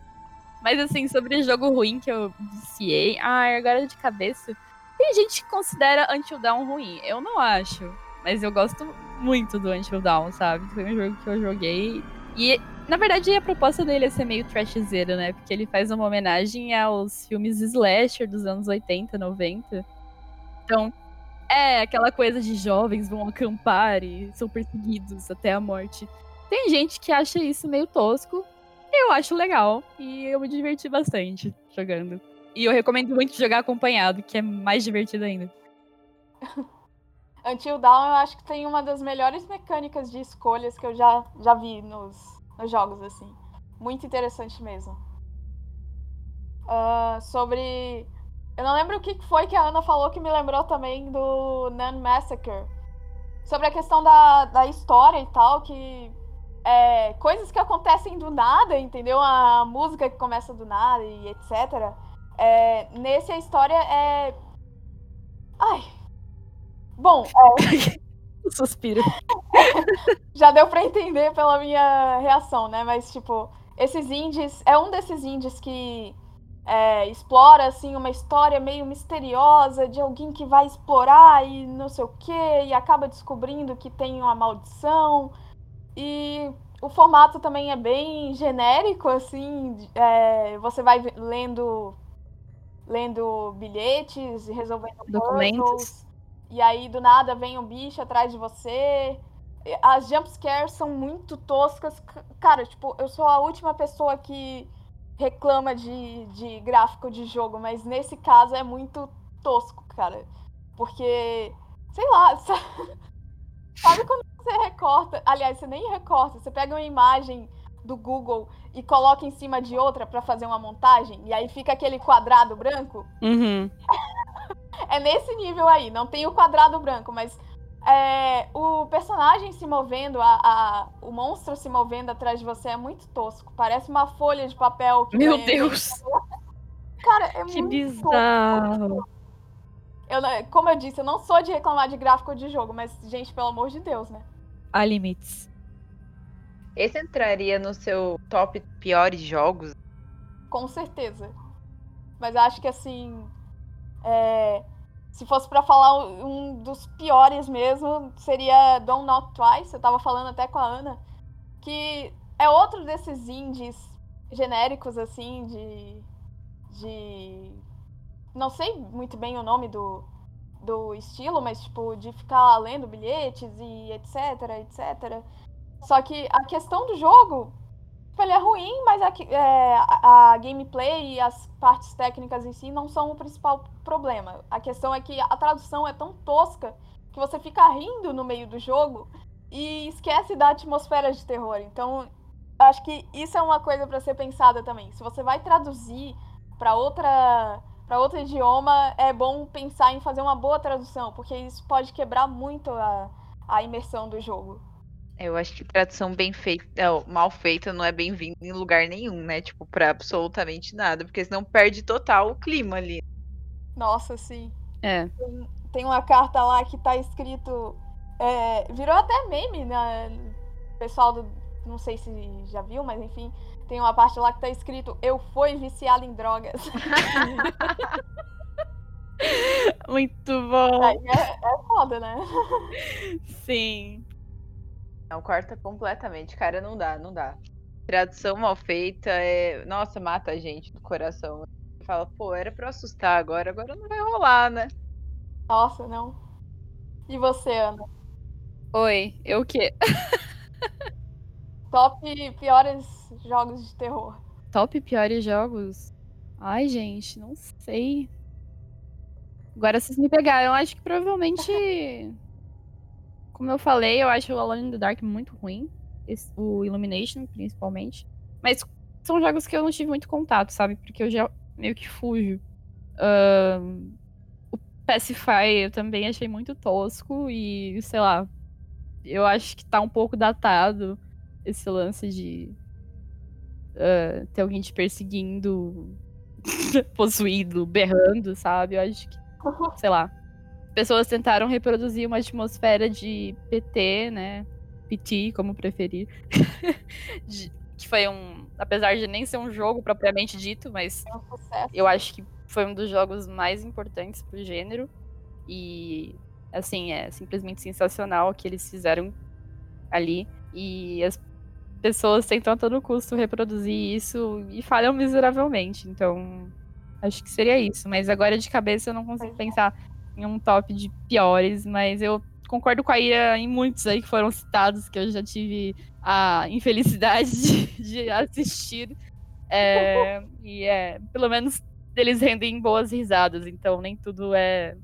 Mas 0.62 0.79
assim, 0.79 1.09
sobre 1.09 1.43
jogo 1.43 1.71
ruim 1.71 1.99
que 1.99 2.11
eu 2.11 2.33
viciei. 2.38 3.19
Ah, 3.21 3.57
agora 3.57 3.87
de 3.87 3.97
cabeça. 3.97 4.57
Tem 4.99 5.14
gente 5.14 5.43
que 5.43 5.50
considera 5.50 6.07
Until 6.14 6.38
Dawn 6.38 6.67
ruim. 6.67 7.00
Eu 7.02 7.21
não 7.21 7.38
acho. 7.38 7.90
Mas 8.23 8.43
eu 8.43 8.52
gosto 8.52 8.85
muito 9.21 9.59
do 9.59 9.71
Until 9.71 10.00
Dawn, 10.00 10.31
sabe? 10.31 10.69
Foi 10.75 10.85
um 10.85 10.97
jogo 10.97 11.17
que 11.23 11.31
eu 11.31 11.40
joguei. 11.40 12.05
E, 12.37 12.61
na 12.87 12.97
verdade, 12.97 13.35
a 13.35 13.40
proposta 13.40 13.85
dele 13.85 14.05
é 14.05 14.11
ser 14.11 14.25
meio 14.25 14.45
trashzeiro, 14.45 15.17
né? 15.17 15.33
Porque 15.33 15.52
ele 15.52 15.67
faz 15.67 15.90
uma 15.90 16.07
homenagem 16.07 16.75
aos 16.75 17.26
filmes 17.26 17.61
slasher 17.61 18.29
dos 18.29 18.45
anos 18.45 18.69
80, 18.69 19.17
90. 19.17 19.85
Então, 20.64 20.93
é 21.49 21.81
aquela 21.81 22.12
coisa 22.12 22.40
de 22.40 22.55
jovens 22.55 23.09
vão 23.09 23.29
acampar 23.29 24.05
e 24.05 24.31
são 24.35 24.49
perseguidos 24.49 25.31
até 25.31 25.52
a 25.52 25.61
morte. 25.61 26.07
Tem 26.49 26.69
gente 26.69 27.00
que 27.00 27.11
acha 27.11 27.43
isso 27.43 27.67
meio 27.67 27.87
tosco. 27.87 28.45
Eu 28.92 29.12
acho 29.12 29.35
legal. 29.35 29.82
E 29.99 30.26
eu 30.26 30.40
me 30.40 30.49
diverti 30.49 30.88
bastante 30.88 31.54
jogando. 31.75 32.20
E 32.54 32.64
eu 32.64 32.73
recomendo 32.73 33.14
muito 33.14 33.37
jogar 33.37 33.59
acompanhado, 33.59 34.23
que 34.23 34.38
é 34.38 34.42
mais 34.42 34.85
divertido 34.85 35.25
ainda. 35.25 35.52
Until 37.44 37.78
Dawn 37.78 38.09
eu 38.09 38.14
acho 38.14 38.37
que 38.37 38.44
tem 38.44 38.66
uma 38.66 38.82
das 38.82 39.00
melhores 39.00 39.47
mecânicas 39.47 40.11
de 40.11 40.20
escolhas 40.20 40.78
que 40.78 40.87
eu 40.87 40.94
já, 40.94 41.25
já 41.40 41.54
vi 41.54 41.80
nos, 41.80 42.16
nos 42.59 42.70
jogos, 42.70 43.02
assim. 43.02 43.35
Muito 43.78 44.04
interessante 44.04 44.62
mesmo. 44.62 44.92
Uh, 46.66 47.20
sobre. 47.20 48.06
Eu 48.56 48.64
não 48.64 48.75
lembro 48.75 48.99
o 48.99 49.00
que 49.00 49.18
foi 49.26 49.47
que 49.47 49.56
a 49.56 49.62
Ana 49.62 49.80
falou 49.80 50.11
que 50.11 50.20
me 50.20 50.30
lembrou 50.30 50.64
também 50.64 51.11
do 51.11 51.70
Nun 51.70 52.00
Massacre. 52.00 52.66
Sobre 53.44 53.66
a 53.66 53.70
questão 53.70 54.02
da, 54.02 54.44
da 54.47 54.66
história 54.66 55.20
e 55.20 55.26
tal, 55.28 55.62
que. 55.62 56.12
É, 56.64 57.14
coisas 57.14 57.50
que 57.50 57.59
acontecem 57.59 58.19
do 58.19 58.31
nada, 58.31 58.79
entendeu? 58.79 59.19
A 59.19 59.64
música 59.64 60.11
que 60.11 60.17
começa 60.17 60.52
do 60.52 60.67
nada 60.67 61.02
e 61.02 61.29
etc. 61.29 61.93
É, 62.38 62.88
nesse 62.99 63.33
a 63.33 63.38
história 63.38 63.75
é. 63.75 64.35
Ai, 65.59 65.83
Bom, 67.00 67.25
é... 67.25 67.99
Suspiro. 68.52 69.00
Já 70.35 70.50
deu 70.50 70.67
para 70.67 70.85
entender 70.85 71.33
pela 71.33 71.59
minha 71.59 72.19
reação, 72.19 72.69
né? 72.69 72.85
Mas, 72.85 73.11
tipo, 73.11 73.49
esses 73.76 74.11
indies. 74.11 74.62
É 74.67 74.79
um 74.79 74.90
desses 74.90 75.25
indies 75.25 75.59
que 75.61 76.14
é, 76.67 77.09
explora, 77.09 77.67
assim, 77.67 77.97
uma 77.97 78.11
história 78.11 78.61
meio 78.61 78.85
misteriosa 78.85 79.88
de 79.88 80.00
alguém 80.00 80.31
que 80.33 80.45
vai 80.45 80.67
explorar 80.67 81.47
e 81.47 81.67
não 81.67 81.88
sei 81.88 82.05
o 82.05 82.09
quê, 82.19 82.64
e 82.67 82.73
acaba 82.75 83.09
descobrindo 83.09 83.76
que 83.76 83.88
tem 83.90 84.21
uma 84.21 84.35
maldição. 84.35 85.33
E 85.97 86.50
o 86.80 86.88
formato 86.88 87.38
também 87.40 87.70
é 87.70 87.76
bem 87.76 88.35
genérico, 88.35 89.09
assim. 89.09 89.88
É, 89.94 90.59
você 90.59 90.82
vai 90.82 91.02
lendo 91.16 91.94
lendo 92.87 93.52
bilhetes 93.52 94.49
e 94.49 94.52
resolvendo 94.52 94.97
documentos. 95.06 95.61
Puzzles. 95.61 96.06
E 96.50 96.61
aí, 96.61 96.88
do 96.88 97.00
nada, 97.00 97.37
vem 97.37 97.56
um 97.56 97.64
bicho 97.64 98.02
atrás 98.02 98.32
de 98.32 98.38
você. 98.38 99.18
As 99.80 100.09
jumpscares 100.09 100.73
são 100.73 100.90
muito 100.90 101.37
toscas. 101.37 102.02
Cara, 102.40 102.66
tipo, 102.66 102.97
eu 102.99 103.09
sou 103.09 103.26
a 103.26 103.38
última 103.38 103.73
pessoa 103.73 104.18
que 104.18 104.68
reclama 105.16 105.75
de, 105.75 106.25
de 106.26 106.61
gráfico 106.61 107.11
de 107.11 107.26
jogo, 107.26 107.61
mas 107.61 107.85
nesse 107.85 108.16
caso 108.16 108.56
é 108.56 108.64
muito 108.64 109.09
tosco, 109.42 109.85
cara. 109.94 110.26
Porque, 110.76 111.54
sei 111.92 112.11
lá, 112.11 112.37
sabe 113.77 114.05
quando 114.05 114.25
você 114.37 114.53
recorta? 114.65 115.23
Aliás, 115.25 115.59
você 115.59 115.67
nem 115.67 115.91
recorta, 115.91 116.39
você 116.39 116.50
pega 116.50 116.75
uma 116.75 116.83
imagem 116.83 117.49
do 117.85 117.97
Google 117.97 118.49
e 118.75 118.83
coloca 118.83 119.25
em 119.27 119.31
cima 119.31 119.61
de 119.61 119.77
outra 119.77 120.07
para 120.07 120.23
fazer 120.23 120.47
uma 120.47 120.59
montagem, 120.59 121.21
e 121.25 121.33
aí 121.33 121.49
fica 121.49 121.73
aquele 121.73 121.99
quadrado 121.99 122.55
branco. 122.57 123.07
Uhum. 123.23 123.71
é 124.89 125.00
nesse 125.00 125.35
nível 125.37 125.67
aí. 125.69 125.91
Não 125.91 126.07
tem 126.07 126.27
o 126.27 126.33
quadrado 126.33 126.79
branco, 126.79 127.12
mas 127.12 127.37
é, 127.87 128.49
o 128.55 128.87
personagem 128.87 129.53
se 129.53 129.67
movendo, 129.67 130.21
a, 130.21 130.41
a, 130.43 130.89
o 131.00 131.11
monstro 131.11 131.57
se 131.57 131.69
movendo 131.69 132.11
atrás 132.11 132.39
de 132.39 132.45
você 132.45 132.71
é 132.71 132.77
muito 132.77 133.09
tosco. 133.09 133.53
Parece 133.57 133.91
uma 133.91 134.07
folha 134.07 134.47
de 134.47 134.55
papel. 134.55 135.07
Que 135.07 135.17
Meu 135.17 135.39
Deus! 135.39 135.91
Cara, 137.03 137.27
é 137.27 137.44
que 137.44 137.62
muito 137.62 137.68
bizarro. 137.68 139.09
Eu, 140.11 140.20
como 140.51 140.68
eu 140.68 140.77
disse, 140.77 141.01
eu 141.01 141.05
não 141.05 141.20
sou 141.20 141.40
de 141.40 141.53
reclamar 141.53 141.88
de 141.88 141.96
gráfico 141.96 142.35
de 142.35 142.49
jogo, 142.49 142.75
mas, 142.75 142.90
gente, 143.05 143.33
pelo 143.33 143.49
amor 143.49 143.70
de 143.70 143.79
Deus, 143.79 144.11
né? 144.11 144.20
Há 144.73 144.85
limites. 144.85 145.49
Esse 146.75 146.99
entraria 146.99 147.59
no 147.59 147.73
seu 147.73 148.20
top 148.29 148.59
piores 148.81 149.20
jogos? 149.20 149.73
Com 150.49 150.66
certeza. 150.66 151.31
Mas 152.18 152.35
acho 152.35 152.61
que 152.61 152.68
assim. 152.68 153.25
É, 154.05 154.64
se 155.12 155.27
fosse 155.27 155.49
para 155.49 155.62
falar 155.62 156.07
um 156.07 156.62
dos 156.62 156.87
piores 156.99 157.49
mesmo, 157.49 158.12
seria 158.16 158.79
Don't 158.81 159.05
Knock 159.07 159.35
Twice. 159.35 159.75
Eu 159.75 159.81
tava 159.81 159.99
falando 159.99 160.29
até 160.29 160.46
com 160.46 160.59
a 160.59 160.66
Ana. 160.66 160.99
Que 161.61 162.12
é 162.38 162.49
outro 162.49 162.85
desses 162.85 163.29
indies 163.29 163.77
genéricos, 164.33 164.96
assim, 164.99 165.46
de. 165.46 166.03
de. 166.81 167.60
Não 168.35 168.51
sei 168.51 168.77
muito 168.77 169.16
bem 169.16 169.37
o 169.37 169.43
nome 169.43 169.69
do, 169.69 170.05
do 170.62 170.95
estilo, 170.95 171.40
mas, 171.40 171.62
tipo, 171.62 171.97
de 171.97 172.12
ficar 172.12 172.59
lendo 172.59 172.87
bilhetes 172.87 173.51
e 173.59 173.93
etc, 173.93 174.43
etc. 174.61 175.23
Só 175.83 176.01
que 176.03 176.29
a 176.31 176.45
questão 176.45 176.87
do 176.87 176.97
jogo 176.97 177.53
Tipo, 178.21 178.23
ele 178.23 178.33
é 178.33 178.38
ruim, 178.38 178.85
mas 178.85 179.01
a, 179.01 179.12
é, 179.35 179.77
a, 179.77 180.33
a, 180.33 180.37
gameplay 180.37 181.14
e 181.14 181.21
as 181.21 181.47
partes 181.59 181.95
técnicas 181.95 182.45
em 182.45 182.53
si 182.53 182.71
não 182.71 182.87
são 182.87 183.11
o 183.11 183.14
principal 183.14 183.64
problema. 183.83 184.45
A 184.51 184.61
questão 184.61 184.95
é 184.95 185.01
que 185.01 185.19
a 185.19 185.37
tradução 185.38 185.88
é 185.88 185.93
tão 185.95 186.12
tosca 186.25 186.75
que 187.12 187.19
você 187.19 187.38
fica 187.38 187.66
rindo 187.69 188.12
no 188.12 188.23
meio 188.23 188.47
do 188.47 188.59
jogo 188.59 189.09
e 189.51 189.88
esquece 189.88 190.37
da 190.37 190.51
atmosfera 190.51 191.12
de 191.12 191.25
terror. 191.25 191.57
Então, 191.61 192.11
acho 192.59 192.83
que 192.85 193.09
isso 193.14 193.38
é 193.38 193.43
uma 193.43 193.59
coisa 193.59 193.87
para 193.87 194.01
ser 194.01 194.14
pensada 194.14 194.62
também. 194.62 194.93
Se 194.93 195.03
você 195.03 195.23
vai 195.23 195.40
traduzir 195.40 196.14
para 196.59 196.75
outra 196.75 197.62
para 197.90 197.98
outro 197.98 198.20
idioma, 198.20 198.94
é 198.96 199.12
bom 199.12 199.44
pensar 199.46 199.92
em 199.92 200.00
fazer 200.00 200.20
uma 200.20 200.37
boa 200.37 200.61
tradução, 200.61 201.12
porque 201.12 201.37
isso 201.37 201.66
pode 201.66 201.92
quebrar 201.92 202.29
muito 202.29 202.70
a, 202.70 203.11
a 203.48 203.64
imersão 203.64 204.09
do 204.09 204.20
jogo. 204.20 204.61
Eu 205.18 205.37
acho 205.37 205.53
que 205.53 205.64
tradução 205.64 206.14
bem 206.14 206.33
feita, 206.33 206.64
mal 207.09 207.33
feita 207.33 207.72
não 207.72 207.85
é 207.85 207.90
bem-vinda 207.90 208.38
em 208.40 208.53
lugar 208.53 208.87
nenhum, 208.87 209.20
né? 209.24 209.40
Tipo, 209.40 209.66
pra 209.66 209.90
absolutamente 209.90 210.76
nada, 210.76 211.05
porque 211.05 211.24
senão 211.24 211.42
perde 211.42 211.83
total 211.83 212.31
o 212.31 212.37
clima 212.37 212.76
ali. 212.76 213.03
Nossa, 213.76 214.16
sim. 214.16 214.53
É. 214.81 215.09
Tem, 215.09 215.48
tem 215.72 215.85
uma 215.85 216.00
carta 216.00 216.40
lá 216.44 216.64
que 216.64 216.79
tá 216.79 216.96
escrito. 216.96 217.74
É, 218.20 218.72
virou 218.72 218.94
até 218.94 219.26
meme, 219.26 219.64
né? 219.64 220.16
O 220.76 220.79
pessoal 220.79 221.12
do. 221.12 221.26
Não 221.66 221.76
sei 221.76 221.98
se 221.98 222.09
já 222.46 222.62
viu, 222.62 222.85
mas 222.85 223.03
enfim. 223.03 223.33
Tem 223.70 223.80
uma 223.80 223.94
parte 223.94 224.18
lá 224.18 224.33
que 224.33 224.40
tá 224.40 224.48
escrito: 224.48 224.98
Eu 225.00 225.20
fui 225.33 225.56
viciado 225.56 226.04
em 226.04 226.12
drogas. 226.12 226.61
Muito 229.88 230.48
bom. 230.48 230.83
É, 230.83 230.96
é 230.96 231.59
foda, 231.68 232.00
né? 232.00 232.16
Sim. 233.44 234.04
Não, 235.09 235.22
corta 235.22 235.56
completamente, 235.56 236.37
cara, 236.37 236.61
não 236.61 236.76
dá, 236.76 236.98
não 236.98 237.14
dá. 237.14 237.38
Tradução 237.87 238.37
mal 238.37 238.56
feita 238.56 239.09
é. 239.09 239.64
Nossa, 239.66 240.00
mata 240.00 240.33
a 240.33 240.37
gente 240.37 240.72
do 240.72 240.80
coração. 240.80 241.44
Fala, 241.83 242.06
pô, 242.06 242.35
era 242.35 242.50
pra 242.50 242.70
assustar 242.70 243.20
agora, 243.20 243.50
agora 243.50 243.76
não 243.76 243.88
vai 243.88 244.00
rolar, 244.00 244.50
né? 244.50 244.66
Nossa, 245.48 245.87
não. 245.87 246.16
E 247.09 247.16
você, 247.16 247.52
Ana? 247.52 247.85
Oi, 248.72 249.14
eu 249.24 249.42
o 249.42 249.46
quê? 249.46 249.72
Top 251.70 252.00
piores 252.38 252.85
jogos 253.24 253.68
de 253.68 253.76
terror. 253.76 254.20
Top 254.50 254.80
piores 254.80 255.24
jogos? 255.24 255.94
Ai, 256.38 256.68
gente, 256.68 257.18
não 257.18 257.35
sei. 257.35 258.09
Agora 259.56 259.78
vocês 259.78 259.98
me 259.98 260.09
pegaram. 260.09 260.46
Eu 260.46 260.52
acho 260.52 260.74
que 260.74 260.83
provavelmente 260.83 261.52
como 263.40 263.50
eu 263.50 263.59
falei, 263.59 264.02
eu 264.02 264.09
acho 264.11 264.35
o 264.35 264.38
Alone 264.38 264.68
in 264.68 264.70
the 264.72 264.76
Dark 264.76 265.02
muito 265.02 265.35
ruim. 265.37 265.70
Esse, 266.06 266.30
o 266.37 266.62
Illumination, 266.62 267.24
principalmente. 267.26 268.06
Mas 268.42 268.62
são 269.02 269.18
jogos 269.18 269.46
que 269.46 269.56
eu 269.56 269.62
não 269.62 269.70
tive 269.70 269.88
muito 269.88 270.06
contato, 270.06 270.50
sabe? 270.50 270.76
Porque 270.76 271.02
eu 271.02 271.11
já 271.11 271.30
meio 271.56 271.74
que 271.74 271.88
fujo. 271.88 272.38
Uh, 272.96 273.94
o 274.52 274.59
Pacify 274.85 275.54
eu 275.62 275.70
também 275.70 276.06
achei 276.06 276.28
muito 276.28 276.54
tosco 276.54 277.30
e, 277.30 277.80
sei 277.80 278.00
lá, 278.00 278.28
eu 279.02 279.24
acho 279.24 279.56
que 279.56 279.64
tá 279.64 279.80
um 279.80 279.88
pouco 279.88 280.18
datado 280.18 280.98
esse 281.51 281.69
lance 281.69 282.09
de 282.09 282.51
uh, 283.75 284.27
ter 284.29 284.43
alguém 284.43 284.61
te 284.61 284.73
perseguindo, 284.73 285.97
possuído, 286.95 287.67
berrando, 287.67 288.35
sabe? 288.35 288.77
Eu 288.77 288.83
acho 288.83 289.09
que, 289.09 289.19
sei 289.77 289.91
lá, 289.91 290.11
pessoas 290.75 291.07
tentaram 291.07 291.47
reproduzir 291.47 292.07
uma 292.07 292.19
atmosfera 292.19 292.89
de 292.89 293.35
PT, 293.49 294.11
né? 294.11 294.47
PT, 294.89 295.33
como 295.33 295.55
preferir. 295.55 296.09
de, 297.27 297.53
que 297.77 297.89
foi 297.89 298.09
um. 298.09 298.47
Apesar 298.59 298.97
de 298.97 299.07
nem 299.07 299.25
ser 299.25 299.39
um 299.39 299.51
jogo 299.51 299.83
propriamente 299.83 300.37
dito, 300.37 300.71
mas 300.71 301.05
é 301.07 301.15
um 301.15 301.21
eu 301.73 301.87
acho 301.87 302.15
que 302.15 302.25
foi 302.47 302.67
um 302.67 302.75
dos 302.75 302.91
jogos 302.91 303.27
mais 303.27 303.65
importantes 303.65 304.23
pro 304.23 304.43
gênero. 304.43 304.89
E 305.49 306.15
Assim, 306.53 306.91
é 306.91 307.11
simplesmente 307.11 307.63
sensacional 307.63 308.31
o 308.31 308.35
que 308.35 308.47
eles 308.47 308.69
fizeram 308.69 309.15
ali. 309.91 310.27
E 310.53 311.03
as 311.05 311.21
pessoas 311.81 312.27
tentam 312.27 312.53
a 312.53 312.57
todo 312.57 312.81
custo 312.81 313.16
reproduzir 313.16 313.97
isso 313.97 314.45
e 314.51 314.62
falham 314.62 314.93
miseravelmente. 314.93 315.88
Então, 315.88 316.49
acho 317.03 317.23
que 317.23 317.31
seria 317.31 317.59
isso. 317.59 317.88
Mas 317.88 318.09
agora 318.09 318.38
de 318.38 318.49
cabeça 318.51 318.90
eu 318.90 318.95
não 318.95 319.05
consigo 319.05 319.35
pensar 319.35 319.75
em 320.16 320.27
um 320.27 320.38
top 320.38 320.73
de 320.73 320.90
piores, 321.09 321.64
mas 321.64 322.03
eu 322.03 322.23
concordo 322.49 322.83
com 322.83 322.93
a 322.93 322.99
Ira 322.99 323.38
em 323.38 323.49
muitos 323.49 323.87
aí 323.87 324.03
que 324.03 324.09
foram 324.09 324.31
citados, 324.31 324.88
que 324.88 324.99
eu 324.99 325.11
já 325.11 325.23
tive 325.23 325.75
a 326.03 326.47
infelicidade 326.49 327.31
de, 327.31 327.66
de 327.83 328.11
assistir. 328.11 328.97
É, 329.49 330.23
e 330.43 330.64
é, 330.64 331.01
pelo 331.12 331.29
menos 331.29 331.62
eles 331.97 332.21
rendem 332.21 332.61
boas 332.61 332.93
risadas, 332.93 333.47
então 333.47 333.81
nem 333.81 333.97
tudo 333.97 334.35
é 334.35 334.77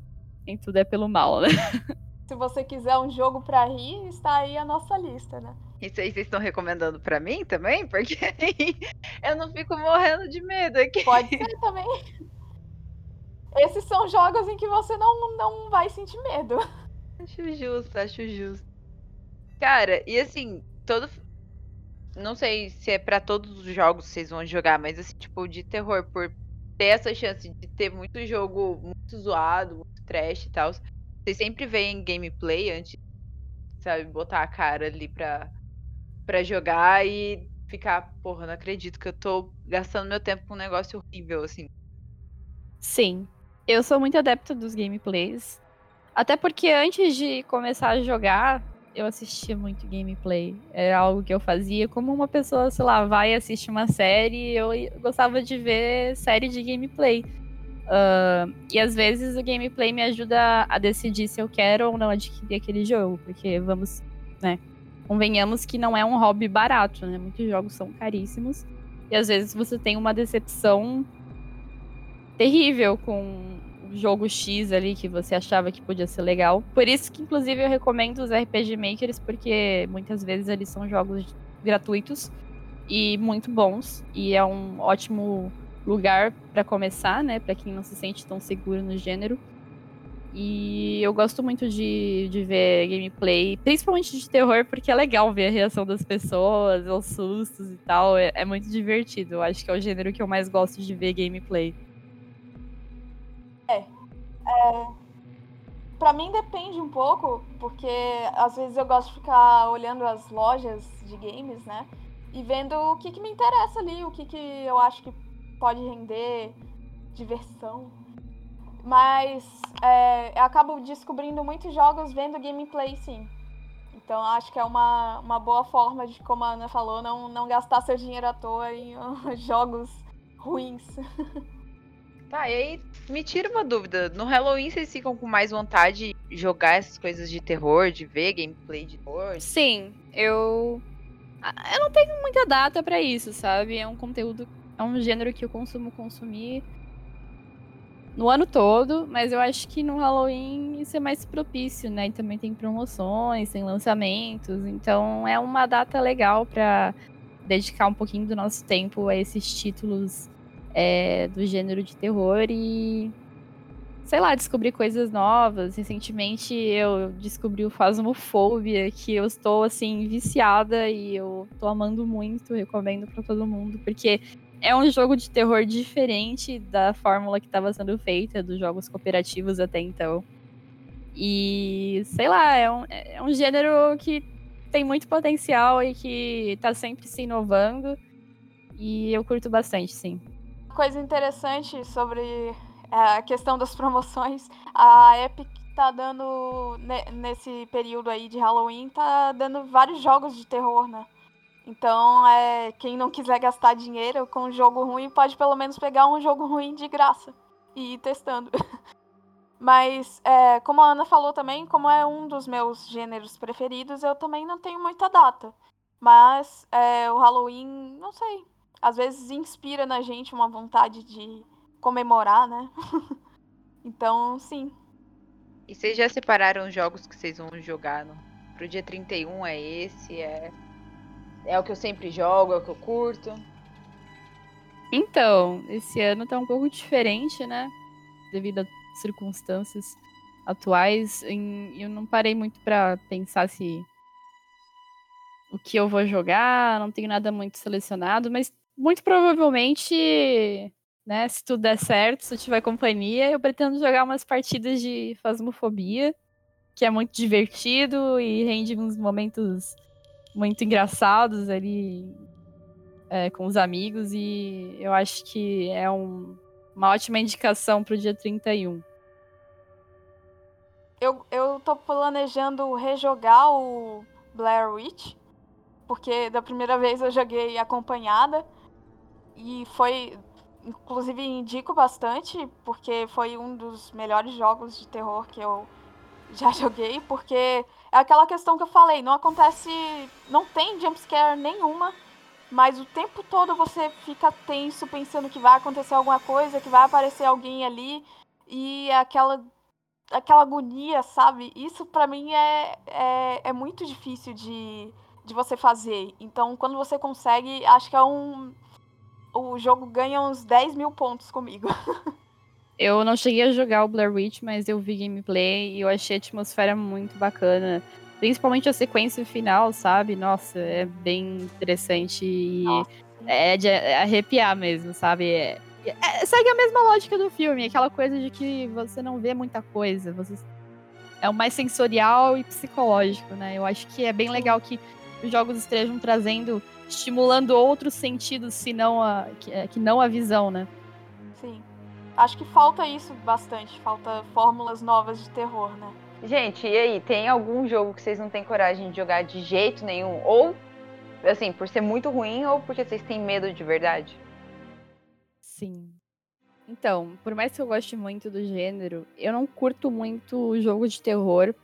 nem 0.47 0.57
tudo 0.57 0.77
é 0.77 0.85
pelo 0.85 1.09
mal, 1.09 1.41
né? 1.41 1.49
Se 2.27 2.35
você 2.35 2.65
quiser 2.65 2.99
um 2.99 3.11
jogo 3.11 3.41
para 3.41 3.67
rir, 3.67 4.09
está 4.09 4.39
aí 4.39 4.59
a 4.59 4.65
nossa 4.65 4.99
lista, 4.99 5.41
né? 5.41 5.55
Isso 5.81 6.01
aí 6.01 6.11
vocês 6.13 6.27
estão 6.27 6.41
recomendando 6.41 6.99
para 6.99 7.21
mim 7.21 7.45
também? 7.45 7.87
Porque 7.87 8.19
eu 9.23 9.37
não 9.37 9.53
fico 9.53 9.77
morrendo 9.77 10.29
de 10.29 10.41
medo 10.41 10.79
aqui. 10.79 11.05
Pode 11.05 11.29
ser 11.29 11.61
também. 11.61 11.87
Esses 13.59 13.85
são 13.85 14.09
jogos 14.09 14.49
em 14.49 14.57
que 14.57 14.67
você 14.67 14.97
não, 14.97 15.37
não 15.37 15.71
vai 15.71 15.89
sentir 15.89 16.21
medo. 16.23 16.57
Acho 17.19 17.55
justo, 17.55 17.97
acho 17.97 18.29
justo. 18.29 18.67
Cara, 19.59 20.03
e 20.07 20.21
assim, 20.21 20.63
todo. 20.85 21.09
Não 22.15 22.35
sei 22.35 22.69
se 22.69 22.91
é 22.91 22.99
para 22.99 23.21
todos 23.21 23.61
os 23.61 23.75
jogos 23.75 24.07
que 24.07 24.13
vocês 24.13 24.29
vão 24.29 24.45
jogar, 24.45 24.79
mas 24.79 24.99
assim, 24.99 25.17
tipo, 25.17 25.49
de 25.49 25.63
terror, 25.63 26.05
por 26.13 26.31
ter 26.77 26.87
essa 26.87 27.15
chance 27.15 27.49
de 27.49 27.67
ter 27.69 27.91
muito 27.91 28.25
jogo 28.27 28.79
muito 28.83 29.19
zoado, 29.19 29.77
muito 29.77 30.05
trash 30.05 30.45
e 30.45 30.51
tal. 30.51 30.73
Vocês 31.27 31.39
sempre 31.39 31.67
veem 31.67 32.05
gameplay 32.05 32.71
antes, 32.71 32.95
sabe, 33.81 34.05
botar 34.05 34.45
a 34.45 34.47
cara 34.47 34.87
ali 34.87 35.09
pra, 35.09 35.51
pra 36.25 36.45
jogar 36.45 37.05
e 37.05 37.49
ficar, 37.67 38.15
porra, 38.23 38.47
não 38.47 38.55
acredito 38.55 38.97
que 38.97 39.09
eu 39.09 39.13
tô 39.13 39.53
gastando 39.67 40.09
meu 40.09 40.21
tempo 40.21 40.47
com 40.47 40.55
um 40.55 40.57
negócio 40.57 41.01
horrível, 41.01 41.43
assim. 41.43 41.69
Sim. 42.79 43.27
Eu 43.67 43.83
sou 43.83 43.99
muito 43.99 44.17
adepta 44.17 44.55
dos 44.55 44.77
gameplays. 44.77 45.61
Até 46.15 46.37
porque 46.37 46.71
antes 46.71 47.17
de 47.17 47.43
começar 47.43 47.89
a 47.89 48.01
jogar, 48.03 48.63
eu 48.95 49.05
assistia 49.05 49.57
muito 49.57 49.85
gameplay. 49.89 50.55
Era 50.73 50.99
algo 50.99 51.25
que 51.25 51.35
eu 51.35 51.41
fazia 51.41 51.89
como 51.89 52.15
uma 52.15 52.29
pessoa, 52.29 52.71
sei 52.71 52.85
lá, 52.85 53.05
vai 53.05 53.35
assistir 53.35 53.73
uma 53.73 53.89
série. 53.89 54.53
Eu 54.53 54.71
gostava 55.01 55.43
de 55.43 55.59
ver 55.59 56.17
série 56.17 56.49
de 56.49 56.63
gameplay. 56.63 57.25
Uh, 57.87 58.53
e 58.73 58.81
às 58.81 58.95
vezes 58.95 59.37
o 59.37 59.43
gameplay 59.43 59.93
me 59.93 60.03
ajuda 60.03 60.67
a 60.69 60.79
decidir 60.79 61.29
se 61.29 61.41
eu 61.41 61.49
quero 61.49 61.91
ou 61.91 61.99
não 61.99 62.11
adquirir 62.11 62.57
aquele 62.57 62.85
jogo. 62.85 63.19
Porque 63.25 63.61
vamos, 63.61 64.03
né? 64.43 64.59
Convenhamos 65.07 65.65
que 65.65 65.79
não 65.79 65.97
é 65.97 66.05
um 66.05 66.19
hobby 66.19 66.49
barato, 66.49 67.07
né? 67.07 67.17
Muitos 67.17 67.49
jogos 67.49 67.75
são 67.75 67.93
caríssimos. 67.93 68.67
E 69.11 69.17
às 69.17 69.29
vezes 69.29 69.55
você 69.55 69.79
tem 69.79 69.97
uma 69.97 70.13
decepção 70.13 71.05
terrível 72.37 72.99
com 72.99 73.57
jogo 73.93 74.29
X 74.29 74.73
ali 74.73 74.95
que 74.95 75.09
você 75.09 75.35
achava 75.35 75.71
que 75.71 75.81
podia 75.81 76.07
ser 76.07 76.23
legal. 76.23 76.63
Por 76.75 76.89
isso 76.89 77.11
que, 77.11 77.23
inclusive, 77.23 77.63
eu 77.63 77.69
recomendo 77.69 78.19
os 78.19 78.31
RPG 78.31 78.77
Makers, 78.77 79.19
porque 79.19 79.89
muitas 79.91 80.23
vezes 80.25 80.49
eles 80.49 80.69
são 80.69 80.89
jogos 80.89 81.35
gratuitos 81.65 82.31
e 82.89 83.17
muito 83.19 83.51
bons. 83.51 84.05
E 84.15 84.35
é 84.35 84.45
um 84.45 84.81
ótimo 84.81 85.53
lugar 85.87 86.33
para 86.53 86.65
começar, 86.65 87.23
né? 87.23 87.39
Para 87.39 87.55
quem 87.55 87.73
não 87.73 87.83
se 87.83 87.95
sente 87.95 88.27
tão 88.27 88.41
seguro 88.41 88.83
no 88.83 88.97
gênero. 88.97 89.39
E 90.35 91.01
eu 91.03 91.15
gosto 91.15 91.43
muito 91.43 91.69
de, 91.69 92.29
de 92.31 92.45
ver 92.45 92.89
gameplay, 92.89 93.57
principalmente 93.57 94.19
de 94.19 94.29
terror, 94.29 94.67
porque 94.67 94.91
é 94.91 94.95
legal 94.95 95.33
ver 95.33 95.47
a 95.47 95.51
reação 95.51 95.87
das 95.87 96.03
pessoas, 96.03 96.87
os 96.87 97.07
sustos 97.07 97.71
e 97.71 97.79
tal. 97.79 98.19
É, 98.19 98.31
é 98.35 98.45
muito 98.45 98.69
divertido. 98.69 99.37
Eu 99.37 99.43
acho 99.43 99.65
que 99.65 99.71
é 99.71 99.75
o 99.75 99.81
gênero 99.81 100.13
que 100.13 100.21
eu 100.21 100.27
mais 100.27 100.49
gosto 100.49 100.83
de 100.83 100.95
ver 100.95 101.15
gameplay. 101.15 101.75
É, 103.69 104.87
para 105.99 106.13
mim 106.13 106.31
depende 106.31 106.81
um 106.81 106.89
pouco, 106.89 107.43
porque 107.59 107.89
às 108.35 108.57
vezes 108.57 108.77
eu 108.77 108.85
gosto 108.85 109.09
de 109.09 109.21
ficar 109.21 109.71
olhando 109.71 110.05
as 110.05 110.29
lojas 110.31 110.85
de 111.05 111.17
games, 111.17 111.65
né? 111.65 111.87
E 112.33 112.43
vendo 112.43 112.75
o 112.75 112.97
que, 112.99 113.11
que 113.11 113.21
me 113.21 113.31
interessa 113.31 113.81
ali, 113.81 114.05
o 114.05 114.11
que, 114.11 114.27
que 114.27 114.37
eu 114.37 114.79
acho 114.79 115.03
que 115.03 115.13
pode 115.59 115.81
render 115.81 116.53
diversão. 117.15 117.91
Mas 118.85 119.45
é, 119.83 120.39
eu 120.39 120.45
acabo 120.45 120.81
descobrindo 120.81 121.43
muitos 121.43 121.75
jogos 121.75 122.13
vendo 122.13 122.39
gameplay, 122.39 122.97
sim. 122.97 123.29
Então 123.95 124.23
acho 124.23 124.53
que 124.53 124.59
é 124.59 124.65
uma, 124.65 125.19
uma 125.19 125.41
boa 125.41 125.65
forma 125.65 126.07
de, 126.07 126.23
como 126.23 126.45
a 126.45 126.53
Ana 126.53 126.69
falou, 126.69 127.03
não, 127.03 127.29
não 127.29 127.49
gastar 127.49 127.81
seu 127.81 127.97
dinheiro 127.97 128.27
à 128.27 128.33
toa 128.33 128.73
em 128.73 128.95
jogos 129.37 129.91
ruins. 130.39 130.85
Tá, 132.29 132.51
e 132.51 132.55
aí 132.55 132.81
me 133.09 133.23
tira 133.23 133.49
uma 133.49 133.65
dúvida. 133.65 134.09
No 134.09 134.25
Halloween 134.25 134.69
vocês 134.69 134.93
ficam 134.93 135.17
com 135.17 135.27
mais 135.27 135.53
vontade 135.53 136.15
de 136.29 136.37
jogar 136.37 136.75
essas 136.75 136.99
coisas 136.99 137.31
de 137.31 137.41
terror, 137.41 137.91
de 137.93 138.05
ver 138.05 138.33
gameplay 138.33 138.85
de 138.85 138.99
terror? 138.99 139.41
Sim, 139.41 139.95
eu. 140.13 140.83
Eu 141.73 141.81
não 141.81 141.91
tenho 141.93 142.21
muita 142.23 142.45
data 142.45 142.83
para 142.83 143.01
isso, 143.01 143.33
sabe? 143.33 143.77
É 143.77 143.87
um 143.87 143.95
conteúdo. 143.95 144.49
É 144.79 144.83
um 144.83 145.01
gênero 145.01 145.33
que 145.33 145.45
eu 145.45 145.49
consumo 145.49 145.91
consumir 145.91 146.63
no 148.17 148.31
ano 148.31 148.47
todo, 148.47 149.07
mas 149.07 149.31
eu 149.33 149.39
acho 149.39 149.69
que 149.69 149.83
no 149.83 149.99
Halloween 149.99 150.81
isso 150.81 150.97
é 150.97 151.01
mais 151.01 151.25
propício, 151.25 151.91
né? 151.91 152.07
E 152.07 152.13
também 152.13 152.39
tem 152.39 152.55
promoções, 152.55 153.51
tem 153.51 153.63
lançamentos, 153.63 154.65
então 154.67 155.29
é 155.29 155.39
uma 155.39 155.67
data 155.67 156.01
legal 156.01 156.47
para 156.47 156.95
dedicar 157.47 157.87
um 157.87 157.95
pouquinho 157.95 158.27
do 158.27 158.35
nosso 158.35 158.65
tempo 158.65 159.09
a 159.09 159.17
esses 159.17 159.55
títulos 159.55 160.31
é, 160.75 161.29
do 161.29 161.45
gênero 161.47 161.83
de 161.83 161.95
terror 161.97 162.47
e 162.49 163.11
sei 164.05 164.21
lá, 164.21 164.35
descobrir 164.35 164.73
coisas 164.73 165.11
novas. 165.11 165.77
Recentemente 165.77 166.55
eu 166.55 167.11
descobri 167.21 167.67
o 167.67 167.71
Phasmophobia, 167.71 168.91
que 168.91 169.15
eu 169.15 169.25
estou 169.27 169.65
assim 169.65 170.07
viciada 170.07 170.89
e 170.89 171.17
eu 171.17 171.49
tô 171.59 171.67
amando 171.67 172.07
muito, 172.07 172.55
recomendo 172.55 173.07
para 173.07 173.23
todo 173.23 173.47
mundo, 173.47 173.79
porque 173.81 174.21
é 174.69 174.77
um 174.77 174.91
jogo 174.91 175.17
de 175.17 175.31
terror 175.31 175.65
diferente 175.65 176.59
da 176.59 176.93
fórmula 176.93 177.41
que 177.41 177.47
estava 177.47 177.73
sendo 177.73 177.99
feita 177.99 178.43
dos 178.43 178.59
jogos 178.59 178.89
cooperativos 178.89 179.61
até 179.61 179.81
então. 179.81 180.23
E 181.15 182.03
sei 182.05 182.29
lá, 182.29 182.57
é 182.57 182.71
um, 182.71 182.85
é 182.89 183.23
um 183.23 183.33
gênero 183.33 183.97
que 183.99 184.23
tem 184.71 184.85
muito 184.85 185.09
potencial 185.09 185.83
e 185.83 185.95
que 185.95 186.53
está 186.53 186.75
sempre 186.75 187.07
se 187.07 187.23
inovando. 187.23 187.97
E 188.79 189.13
eu 189.13 189.25
curto 189.25 189.49
bastante, 189.49 189.95
sim 189.95 190.21
coisa 190.77 191.01
interessante 191.01 191.83
sobre 191.87 192.21
é, 192.93 193.17
a 193.17 193.23
questão 193.23 193.57
das 193.57 193.75
promoções, 193.75 194.47
a 194.75 195.19
Epic 195.25 195.49
tá 195.75 195.91
dando, 195.91 196.77
nesse 197.13 197.67
período 197.73 198.11
aí 198.11 198.29
de 198.29 198.39
Halloween, 198.39 198.91
tá 198.91 199.33
dando 199.33 199.65
vários 199.65 200.03
jogos 200.03 200.37
de 200.37 200.47
terror, 200.47 200.87
né? 200.87 201.07
Então, 201.67 202.25
é, 202.29 202.71
quem 202.73 202.97
não 202.97 203.11
quiser 203.11 203.41
gastar 203.41 203.75
dinheiro 203.75 204.25
com 204.29 204.45
um 204.45 204.53
jogo 204.53 204.85
ruim, 204.85 205.11
pode 205.11 205.37
pelo 205.37 205.57
menos 205.57 205.77
pegar 205.77 206.07
um 206.07 206.21
jogo 206.21 206.47
ruim 206.47 206.77
de 206.77 206.87
graça 206.87 207.35
e 207.75 207.95
ir 207.95 207.99
testando. 207.99 208.51
Mas, 209.59 210.21
é, 210.23 210.61
como 210.61 210.81
a 210.81 210.93
Ana 210.93 211.05
falou 211.05 211.33
também, 211.33 211.67
como 211.67 211.91
é 211.91 212.07
um 212.07 212.29
dos 212.29 212.47
meus 212.47 212.89
gêneros 212.89 213.37
preferidos, 213.37 214.05
eu 214.05 214.15
também 214.15 214.47
não 214.47 214.61
tenho 214.61 214.81
muita 214.81 215.09
data. 215.09 215.53
Mas 215.99 216.67
é, 216.71 217.11
o 217.11 217.19
Halloween, 217.19 217.97
não 217.99 218.13
sei, 218.13 218.45
às 218.81 218.97
vezes 218.97 219.31
inspira 219.31 219.87
na 219.87 220.03
gente 220.03 220.35
uma 220.35 220.49
vontade 220.49 221.03
de 221.03 221.45
comemorar, 221.81 222.47
né? 222.47 222.71
então, 223.85 224.39
sim. 224.39 224.71
E 225.67 225.75
vocês 225.75 225.97
já 225.97 226.09
separaram 226.09 226.69
os 226.69 226.75
jogos 226.75 227.07
que 227.07 227.17
vocês 227.17 227.39
vão 227.39 227.51
jogar 227.61 228.05
no... 228.05 228.17
pro 228.57 228.69
dia 228.69 228.85
31? 228.85 229.45
É 229.47 229.61
esse? 229.61 230.21
É... 230.21 230.53
é 231.47 231.59
o 231.59 231.63
que 231.63 231.73
eu 231.73 231.77
sempre 231.77 232.11
jogo? 232.11 232.53
É 232.53 232.57
o 232.57 232.61
que 232.61 232.69
eu 232.69 232.77
curto? 232.77 233.33
Então, 234.93 235.65
esse 235.69 236.01
ano 236.01 236.27
tá 236.27 236.39
um 236.39 236.47
pouco 236.47 236.69
diferente, 236.69 237.47
né? 237.47 237.69
Devido 238.33 238.61
às 238.61 238.69
circunstâncias 239.01 239.85
atuais. 240.47 241.23
Eu 241.77 241.89
não 241.89 242.07
parei 242.07 242.35
muito 242.35 242.59
para 242.61 242.97
pensar 243.09 243.49
se 243.49 243.85
o 245.53 245.59
que 245.59 245.77
eu 245.77 245.89
vou 245.89 246.07
jogar, 246.07 246.79
não 246.79 246.91
tenho 246.91 247.09
nada 247.09 247.31
muito 247.33 247.59
selecionado, 247.59 248.31
mas 248.31 248.53
muito 248.77 249.03
provavelmente, 249.03 250.73
né, 251.07 251.27
se 251.29 251.45
tudo 251.45 251.63
der 251.63 251.79
certo, 251.79 252.23
se 252.23 252.35
eu 252.35 252.39
tiver 252.39 252.61
companhia, 252.61 253.31
eu 253.31 253.41
pretendo 253.41 253.79
jogar 253.79 254.05
umas 254.05 254.25
partidas 254.25 254.81
de 254.81 255.17
Fasmofobia, 255.23 256.15
que 256.75 256.85
é 256.85 256.91
muito 256.91 257.13
divertido 257.13 258.21
e 258.21 258.45
rende 258.45 258.77
uns 258.77 258.97
momentos 258.97 259.75
muito 260.37 260.63
engraçados 260.63 261.49
ali 261.49 262.15
é, 263.09 263.31
com 263.31 263.47
os 263.47 263.57
amigos, 263.57 264.13
e 264.13 264.77
eu 264.79 264.93
acho 264.93 265.25
que 265.25 265.71
é 265.71 265.91
um, 265.91 266.37
uma 266.75 266.91
ótima 266.91 267.19
indicação 267.19 267.83
para 267.83 267.95
o 267.95 267.99
dia 267.99 268.15
31. 268.15 268.83
Eu, 271.01 271.25
eu 271.31 271.61
tô 271.61 271.75
planejando 271.75 272.75
rejogar 272.75 273.51
o 273.51 274.05
Blair 274.35 274.71
Witch, 274.73 275.15
porque 275.87 276.29
da 276.29 276.43
primeira 276.43 276.79
vez 276.79 277.01
eu 277.01 277.11
joguei 277.11 277.57
acompanhada 277.57 278.45
e 279.37 279.65
foi 279.75 280.19
inclusive 280.65 281.23
indico 281.23 281.73
bastante, 281.73 282.47
porque 282.65 283.07
foi 283.09 283.39
um 283.39 283.57
dos 283.57 283.93
melhores 283.93 284.35
jogos 284.35 284.79
de 284.79 284.89
terror 284.89 285.27
que 285.29 285.41
eu 285.41 285.67
já 286.35 286.51
joguei, 286.53 287.01
porque 287.03 287.35
é 287.35 287.65
aquela 287.93 288.27
questão 288.27 288.57
que 288.57 288.63
eu 288.63 288.69
falei, 288.69 289.03
não 289.03 289.13
acontece, 289.13 289.71
não 290.29 290.45
tem 290.47 290.81
jumpscare 290.81 291.39
nenhuma, 291.39 291.93
mas 292.51 292.79
o 292.79 292.85
tempo 292.85 293.23
todo 293.25 293.57
você 293.57 293.91
fica 294.05 294.31
tenso 294.47 294.87
pensando 294.87 295.29
que 295.29 295.39
vai 295.39 295.57
acontecer 295.57 295.95
alguma 295.95 296.21
coisa, 296.21 296.61
que 296.61 296.69
vai 296.69 296.85
aparecer 296.85 297.25
alguém 297.25 297.65
ali, 297.65 298.05
e 298.47 298.91
aquela 298.93 299.45
aquela 300.11 300.43
agonia, 300.43 301.03
sabe? 301.03 301.53
Isso 301.57 301.85
para 301.85 302.07
mim 302.07 302.33
é, 302.33 302.79
é, 302.87 303.41
é 303.49 303.53
muito 303.53 303.85
difícil 303.85 304.33
de, 304.35 304.93
de 305.25 305.35
você 305.35 305.57
fazer. 305.57 306.15
Então, 306.21 306.57
quando 306.57 306.77
você 306.77 306.99
consegue, 306.99 307.65
acho 307.67 307.91
que 307.91 307.97
é 307.97 308.03
um, 308.05 308.55
o 309.35 309.59
jogo 309.59 309.87
ganha 309.87 310.21
uns 310.21 310.45
10 310.45 310.75
mil 310.75 310.91
pontos 310.91 311.31
comigo. 311.31 311.69
eu 312.79 313.05
não 313.05 313.17
cheguei 313.17 313.43
a 313.43 313.53
jogar 313.53 313.85
o 313.85 313.89
Blair 313.89 314.13
Witch, 314.13 314.43
mas 314.43 314.69
eu 314.69 314.79
vi 314.79 314.97
gameplay 314.97 315.75
e 315.77 315.81
eu 315.81 315.89
achei 315.89 316.17
a 316.17 316.19
atmosfera 316.19 316.77
muito 316.77 317.17
bacana. 317.19 317.83
Principalmente 318.19 318.69
a 318.69 318.73
sequência 318.73 319.25
final, 319.25 319.73
sabe? 319.73 320.17
Nossa, 320.17 320.59
é 320.59 320.85
bem 320.87 321.39
interessante 321.43 322.25
e 322.25 322.65
Nossa. 322.65 322.91
é 323.27 323.57
de 323.57 323.69
arrepiar 323.69 324.57
mesmo, 324.57 324.95
sabe? 324.95 325.31
É, 325.31 325.59
é, 325.87 326.27
segue 326.27 326.49
a 326.49 326.55
mesma 326.55 326.83
lógica 326.83 327.17
do 327.17 327.31
filme, 327.31 327.67
aquela 327.67 327.91
coisa 327.91 328.19
de 328.19 328.31
que 328.31 328.67
você 328.69 329.03
não 329.03 329.19
vê 329.19 329.35
muita 329.35 329.63
coisa, 329.63 330.13
você 330.13 330.35
é 331.21 331.29
o 331.29 331.35
mais 331.35 331.55
sensorial 331.55 332.37
e 332.37 332.45
psicológico, 332.45 333.35
né? 333.35 333.57
Eu 333.57 333.65
acho 333.65 333.87
que 333.89 334.05
é 334.05 334.13
bem 334.13 334.31
legal 334.31 334.61
que 334.61 334.79
os 335.23 335.31
jogos 335.31 335.57
estejam 335.57 335.99
trazendo 335.99 336.63
estimulando 336.89 337.51
outros 337.51 337.95
sentidos, 337.95 338.55
senão 338.55 339.03
a, 339.03 339.27
que, 339.41 339.53
é, 339.53 339.67
que 339.67 339.81
não 339.81 340.01
a 340.01 340.09
visão, 340.09 340.51
né? 340.51 340.69
Sim. 341.41 341.61
Acho 342.17 342.39
que 342.39 342.45
falta 342.47 342.87
isso 342.87 343.13
bastante, 343.25 343.79
falta 343.81 344.25
fórmulas 344.33 344.81
novas 344.81 345.23
de 345.23 345.31
terror, 345.31 345.77
né? 345.77 345.93
Gente, 346.25 346.67
e 346.67 346.77
aí, 346.77 347.01
tem 347.01 347.29
algum 347.29 347.69
jogo 347.69 347.93
que 347.93 348.01
vocês 348.01 348.19
não 348.19 348.31
têm 348.31 348.43
coragem 348.43 348.91
de 348.91 348.97
jogar 348.97 349.23
de 349.23 349.43
jeito 349.43 349.85
nenhum? 349.85 350.25
Ou, 350.25 350.57
assim, 351.23 351.53
por 351.53 351.69
ser 351.69 351.83
muito 351.83 352.09
ruim 352.09 352.45
ou 352.47 352.61
porque 352.61 352.85
vocês 352.85 353.03
têm 353.03 353.21
medo 353.21 353.53
de 353.53 353.63
verdade? 353.63 354.17
Sim. 355.43 355.91
Então, 356.67 357.19
por 357.23 357.35
mais 357.35 357.55
que 357.55 357.61
eu 357.61 357.67
goste 357.67 357.95
muito 357.97 358.31
do 358.31 358.43
gênero, 358.43 359.07
eu 359.19 359.33
não 359.33 359.47
curto 359.47 359.91
muito 359.91 360.59
jogo 360.61 360.89
de 360.89 361.01
terror 361.01 361.55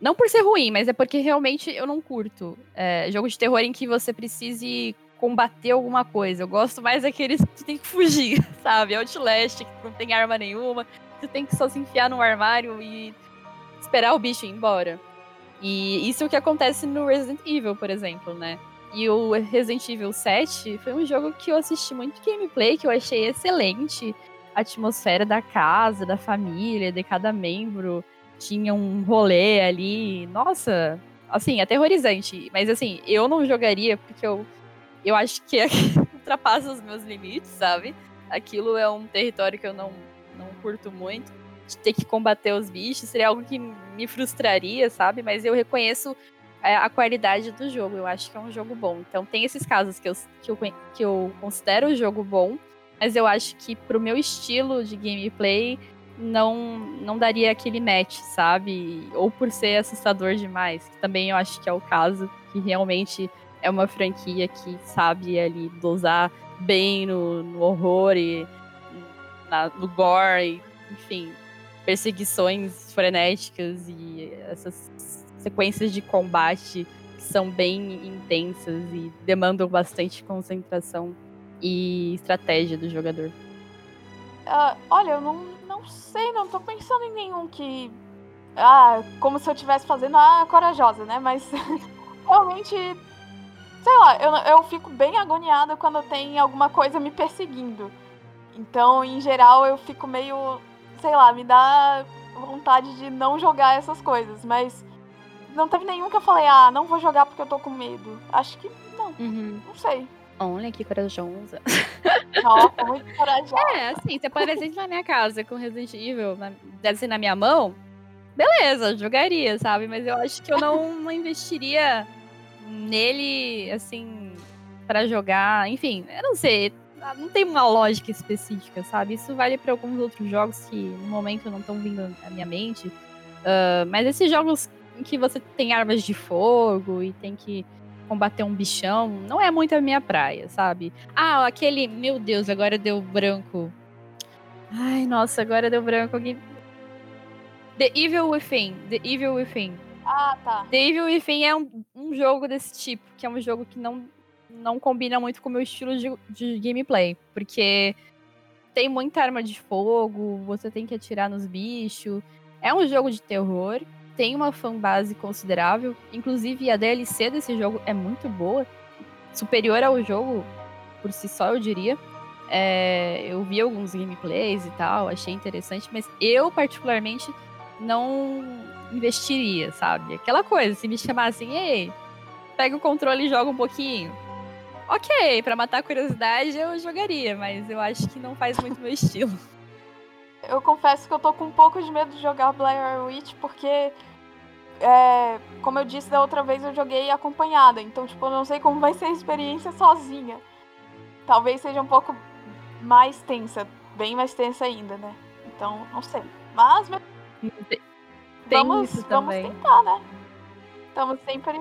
não 0.00 0.14
por 0.14 0.28
ser 0.28 0.42
ruim, 0.42 0.70
mas 0.70 0.86
é 0.86 0.92
porque 0.92 1.18
realmente 1.18 1.70
eu 1.70 1.86
não 1.86 2.00
curto. 2.00 2.56
É, 2.74 3.10
jogo 3.10 3.28
de 3.28 3.38
terror 3.38 3.58
em 3.60 3.72
que 3.72 3.86
você 3.86 4.12
precise 4.12 4.94
combater 5.18 5.72
alguma 5.72 6.04
coisa. 6.04 6.42
Eu 6.42 6.48
gosto 6.48 6.80
mais 6.80 7.02
daqueles 7.02 7.40
que 7.40 7.46
tu 7.46 7.64
tem 7.64 7.78
que 7.78 7.86
fugir, 7.86 8.42
sabe? 8.62 8.94
Outlast, 8.94 9.58
que 9.58 9.84
não 9.84 9.92
tem 9.92 10.12
arma 10.12 10.38
nenhuma. 10.38 10.86
Tu 11.20 11.28
tem 11.28 11.44
que 11.44 11.56
só 11.56 11.68
se 11.68 11.78
enfiar 11.78 12.08
no 12.08 12.20
armário 12.20 12.80
e 12.80 13.14
esperar 13.80 14.14
o 14.14 14.18
bicho 14.18 14.46
ir 14.46 14.50
embora. 14.50 15.00
E 15.60 16.08
isso 16.08 16.22
é 16.22 16.26
o 16.26 16.30
que 16.30 16.36
acontece 16.36 16.86
no 16.86 17.06
Resident 17.06 17.40
Evil, 17.44 17.74
por 17.74 17.90
exemplo, 17.90 18.32
né? 18.32 18.58
E 18.94 19.08
o 19.08 19.32
Resident 19.32 19.86
Evil 19.88 20.12
7 20.12 20.78
foi 20.78 20.94
um 20.94 21.04
jogo 21.04 21.32
que 21.32 21.50
eu 21.50 21.56
assisti 21.56 21.94
muito 21.94 22.22
gameplay, 22.24 22.78
que 22.78 22.86
eu 22.86 22.90
achei 22.90 23.26
excelente. 23.26 24.14
A 24.54 24.60
atmosfera 24.60 25.26
da 25.26 25.42
casa, 25.42 26.06
da 26.06 26.16
família, 26.16 26.90
de 26.90 27.02
cada 27.02 27.32
membro 27.32 28.04
tinha 28.38 28.72
um 28.72 29.02
rolê 29.02 29.60
ali. 29.60 30.26
Nossa, 30.28 30.98
assim, 31.28 31.60
aterrorizante. 31.60 32.50
Mas 32.52 32.68
assim, 32.70 33.00
eu 33.06 33.28
não 33.28 33.44
jogaria 33.44 33.96
porque 33.96 34.26
eu, 34.26 34.46
eu 35.04 35.14
acho 35.14 35.42
que 35.42 35.58
ultrapassa 36.14 36.72
os 36.72 36.80
meus 36.80 37.02
limites, 37.02 37.50
sabe? 37.50 37.94
Aquilo 38.30 38.76
é 38.76 38.88
um 38.88 39.06
território 39.06 39.58
que 39.58 39.66
eu 39.66 39.74
não, 39.74 39.92
não 40.36 40.48
curto 40.62 40.90
muito. 40.90 41.32
De 41.66 41.76
ter 41.78 41.92
que 41.92 42.04
combater 42.04 42.52
os 42.52 42.70
bichos 42.70 43.08
seria 43.08 43.28
algo 43.28 43.44
que 43.44 43.58
me 43.58 44.06
frustraria, 44.06 44.88
sabe? 44.88 45.22
Mas 45.22 45.44
eu 45.44 45.52
reconheço 45.52 46.16
a, 46.62 46.70
é, 46.70 46.76
a 46.76 46.88
qualidade 46.88 47.52
do 47.52 47.68
jogo. 47.68 47.96
Eu 47.96 48.06
acho 48.06 48.30
que 48.30 48.36
é 48.36 48.40
um 48.40 48.50
jogo 48.50 48.74
bom. 48.74 49.00
Então 49.08 49.24
tem 49.24 49.44
esses 49.44 49.66
casos 49.66 49.98
que 50.00 50.08
eu, 50.08 50.16
que 50.42 50.50
eu, 50.50 50.58
que 50.94 51.04
eu 51.04 51.32
considero 51.40 51.88
o 51.88 51.94
jogo 51.94 52.24
bom, 52.24 52.58
mas 52.98 53.16
eu 53.16 53.26
acho 53.26 53.56
que 53.56 53.76
pro 53.76 54.00
meu 54.00 54.16
estilo 54.16 54.82
de 54.82 54.96
gameplay 54.96 55.78
não 56.18 56.78
não 57.00 57.16
daria 57.16 57.52
aquele 57.52 57.80
match, 57.80 58.16
sabe? 58.34 59.08
Ou 59.14 59.30
por 59.30 59.50
ser 59.50 59.76
assustador 59.76 60.34
demais, 60.34 60.86
que 60.88 60.96
também 60.98 61.30
eu 61.30 61.36
acho 61.36 61.60
que 61.60 61.68
é 61.68 61.72
o 61.72 61.80
caso, 61.80 62.28
que 62.52 62.58
realmente 62.58 63.30
é 63.68 63.70
uma 63.70 63.86
franquia 63.86 64.48
que 64.48 64.78
sabe 64.84 65.38
ali 65.38 65.68
dosar 65.80 66.30
bem 66.60 67.06
no, 67.06 67.42
no 67.42 67.60
horror 67.60 68.16
e 68.16 68.46
na, 69.48 69.70
no 69.70 69.86
gore, 69.88 70.60
e, 70.90 70.92
enfim, 70.92 71.32
perseguições 71.84 72.92
frenéticas 72.92 73.88
e 73.88 74.32
essas 74.50 75.24
sequências 75.38 75.92
de 75.92 76.02
combate 76.02 76.86
que 77.16 77.22
são 77.22 77.50
bem 77.50 78.06
intensas 78.06 78.82
e 78.92 79.12
demandam 79.24 79.68
bastante 79.68 80.22
concentração 80.24 81.14
e 81.62 82.14
estratégia 82.14 82.76
do 82.76 82.88
jogador. 82.88 83.30
Uh, 84.46 84.76
olha, 84.90 85.12
eu 85.12 85.20
não 85.20 85.58
não 85.78 85.86
sei, 85.86 86.32
não 86.32 86.48
tô 86.48 86.58
pensando 86.60 87.04
em 87.04 87.12
nenhum 87.12 87.46
que. 87.46 87.90
Ah, 88.56 89.02
como 89.20 89.38
se 89.38 89.48
eu 89.48 89.54
estivesse 89.54 89.86
fazendo 89.86 90.16
a 90.16 90.44
corajosa, 90.50 91.04
né? 91.04 91.18
Mas 91.18 91.48
realmente. 92.26 92.74
Sei 93.88 93.96
lá, 93.96 94.16
eu, 94.18 94.52
eu 94.52 94.62
fico 94.64 94.90
bem 94.90 95.16
agoniada 95.16 95.74
quando 95.74 96.02
tem 96.02 96.38
alguma 96.38 96.68
coisa 96.68 97.00
me 97.00 97.10
perseguindo. 97.10 97.90
Então, 98.54 99.02
em 99.02 99.18
geral, 99.18 99.64
eu 99.64 99.78
fico 99.78 100.06
meio. 100.06 100.60
Sei 101.00 101.10
lá, 101.10 101.32
me 101.32 101.42
dá 101.42 102.04
vontade 102.34 102.94
de 102.98 103.08
não 103.08 103.38
jogar 103.38 103.78
essas 103.78 104.02
coisas. 104.02 104.44
Mas 104.44 104.84
não 105.54 105.66
teve 105.68 105.86
nenhum 105.86 106.10
que 106.10 106.16
eu 106.16 106.20
falei, 106.20 106.46
ah, 106.46 106.70
não 106.70 106.84
vou 106.84 107.00
jogar 107.00 107.24
porque 107.24 107.40
eu 107.40 107.46
tô 107.46 107.58
com 107.58 107.70
medo. 107.70 108.20
Acho 108.30 108.58
que 108.58 108.70
não. 108.94 109.06
Uhum. 109.18 109.62
Não 109.66 109.74
sei. 109.74 110.06
Olha 110.38 110.70
que 110.70 110.84
corajosa. 110.84 111.62
Nossa, 112.44 112.84
muito 112.84 113.16
corajosa. 113.16 113.56
É, 113.74 113.88
assim, 113.92 114.18
você 114.18 114.28
presente 114.28 114.76
na 114.76 114.86
minha 114.86 115.02
casa 115.02 115.42
com 115.42 115.54
Resident 115.54 115.94
Evil, 115.94 116.36
na, 116.36 116.52
assim, 116.84 117.06
na 117.06 117.16
minha 117.16 117.34
mão, 117.34 117.74
beleza, 118.36 118.94
jogaria, 118.98 119.58
sabe? 119.58 119.88
Mas 119.88 120.06
eu 120.06 120.14
acho 120.16 120.42
que 120.42 120.52
eu 120.52 120.58
não, 120.58 120.94
não 121.00 121.10
investiria 121.10 122.06
nele, 122.68 123.70
assim, 123.70 124.32
para 124.86 125.06
jogar. 125.06 125.68
Enfim, 125.68 126.04
eu 126.08 126.22
não 126.22 126.34
sei. 126.34 126.72
Não 127.16 127.28
tem 127.28 127.44
uma 127.44 127.66
lógica 127.66 128.10
específica, 128.10 128.82
sabe? 128.82 129.14
Isso 129.14 129.34
vale 129.34 129.56
para 129.56 129.72
alguns 129.72 130.00
outros 130.00 130.28
jogos 130.28 130.66
que 130.66 130.76
no 130.76 131.06
momento 131.06 131.50
não 131.50 131.60
estão 131.60 131.78
vindo 131.78 132.14
à 132.26 132.30
minha 132.30 132.46
mente. 132.46 132.88
Uh, 132.88 133.86
mas 133.88 134.06
esses 134.06 134.30
jogos 134.30 134.68
em 134.98 135.02
que 135.02 135.16
você 135.16 135.40
tem 135.56 135.72
armas 135.72 136.02
de 136.02 136.12
fogo 136.12 137.02
e 137.02 137.12
tem 137.12 137.36
que 137.36 137.64
combater 138.08 138.42
um 138.42 138.52
bichão, 138.52 139.08
não 139.28 139.40
é 139.40 139.50
muito 139.50 139.74
a 139.74 139.80
minha 139.80 140.00
praia, 140.00 140.48
sabe? 140.48 140.92
Ah, 141.14 141.46
aquele. 141.46 141.86
Meu 141.86 142.18
Deus, 142.18 142.48
agora 142.48 142.78
deu 142.78 143.00
branco. 143.00 143.72
Ai, 144.72 145.06
nossa, 145.06 145.42
agora 145.42 145.70
deu 145.70 145.82
branco. 145.82 146.18
The 147.78 147.92
Evil 147.94 148.30
Within. 148.30 148.74
The 148.90 149.00
Evil 149.04 149.34
Within. 149.34 149.74
Ah, 150.10 150.38
tá. 150.42 150.66
The 150.70 150.88
Evil 150.88 151.04
Within 151.04 151.44
é 151.44 151.54
um, 151.54 151.84
um 151.94 152.14
jogo 152.14 152.48
desse 152.48 152.72
tipo, 152.80 153.04
que 153.16 153.26
é 153.26 153.28
um 153.28 153.40
jogo 153.40 153.66
que 153.66 153.78
não, 153.78 154.08
não 154.48 154.80
combina 154.80 155.20
muito 155.20 155.42
com 155.42 155.48
o 155.48 155.52
meu 155.52 155.60
estilo 155.60 155.96
de, 155.98 156.10
de 156.30 156.58
gameplay. 156.58 157.16
Porque 157.34 157.94
tem 158.72 158.88
muita 158.88 159.22
arma 159.22 159.42
de 159.42 159.60
fogo, 159.60 160.38
você 160.46 160.70
tem 160.70 160.86
que 160.86 160.94
atirar 160.94 161.28
nos 161.28 161.46
bichos. 161.46 162.22
É 162.62 162.72
um 162.72 162.86
jogo 162.86 163.10
de 163.10 163.20
terror 163.20 163.80
tem 164.18 164.34
uma 164.34 164.50
fanbase 164.50 165.14
considerável. 165.14 165.96
Inclusive, 166.12 166.68
a 166.72 166.76
DLC 166.76 167.30
desse 167.30 167.56
jogo 167.56 167.80
é 167.86 167.94
muito 167.94 168.28
boa. 168.28 168.66
Superior 169.32 169.80
ao 169.84 170.02
jogo 170.02 170.44
por 171.00 171.12
si 171.12 171.28
só, 171.28 171.54
eu 171.54 171.60
diria. 171.60 171.96
É, 172.50 173.28
eu 173.28 173.44
vi 173.44 173.60
alguns 173.60 173.94
gameplays 173.94 174.66
e 174.66 174.70
tal, 174.70 175.06
achei 175.06 175.32
interessante, 175.32 175.88
mas 175.92 176.08
eu, 176.20 176.50
particularmente, 176.50 177.32
não 177.78 178.42
investiria, 178.92 179.72
sabe? 179.72 180.14
Aquela 180.14 180.42
coisa, 180.42 180.74
se 180.74 180.88
me 180.88 180.96
chamassem, 180.96 181.56
ei, 181.56 181.92
pega 182.56 182.76
o 182.76 182.80
controle 182.80 183.26
e 183.26 183.28
joga 183.28 183.50
um 183.50 183.56
pouquinho. 183.56 184.12
Ok, 184.88 185.42
para 185.42 185.54
matar 185.54 185.78
a 185.78 185.82
curiosidade 185.82 186.56
eu 186.56 186.78
jogaria, 186.78 187.36
mas 187.36 187.68
eu 187.68 187.78
acho 187.78 188.08
que 188.08 188.18
não 188.18 188.34
faz 188.34 188.58
muito 188.58 188.80
meu 188.80 188.92
estilo. 188.92 189.32
Eu 190.40 190.62
confesso 190.62 191.08
que 191.08 191.12
eu 191.12 191.18
tô 191.18 191.32
com 191.32 191.46
um 191.46 191.50
pouco 191.50 191.82
de 191.82 191.90
medo 191.90 192.12
de 192.12 192.22
jogar 192.22 192.52
Blair 192.52 193.04
Witch, 193.04 193.34
porque 193.40 193.92
é, 194.80 195.38
como 195.62 195.78
eu 195.80 195.84
disse 195.84 196.08
da 196.08 196.20
outra 196.20 196.42
vez, 196.42 196.62
eu 196.62 196.74
joguei 196.74 197.10
acompanhada. 197.10 197.80
Então, 197.82 198.06
tipo, 198.06 198.24
eu 198.24 198.30
não 198.30 198.44
sei 198.44 198.60
como 198.60 198.80
vai 198.80 198.94
ser 198.94 199.06
a 199.06 199.10
experiência 199.10 199.72
sozinha. 199.72 200.40
Talvez 201.26 201.60
seja 201.60 201.82
um 201.82 201.86
pouco 201.86 202.14
mais 202.80 203.20
tensa, 203.22 203.66
bem 203.96 204.14
mais 204.14 204.32
tensa 204.32 204.64
ainda, 204.64 204.96
né? 204.96 205.14
Então, 205.46 205.86
não 205.92 206.02
sei. 206.02 206.22
Mas. 206.54 206.88
Tem 207.68 207.80
vamos, 208.50 208.92
isso 208.94 209.06
vamos 209.08 209.34
também. 209.34 209.50
tentar, 209.52 209.82
né? 209.82 210.00
Estamos 210.88 211.18
sempre. 211.24 211.58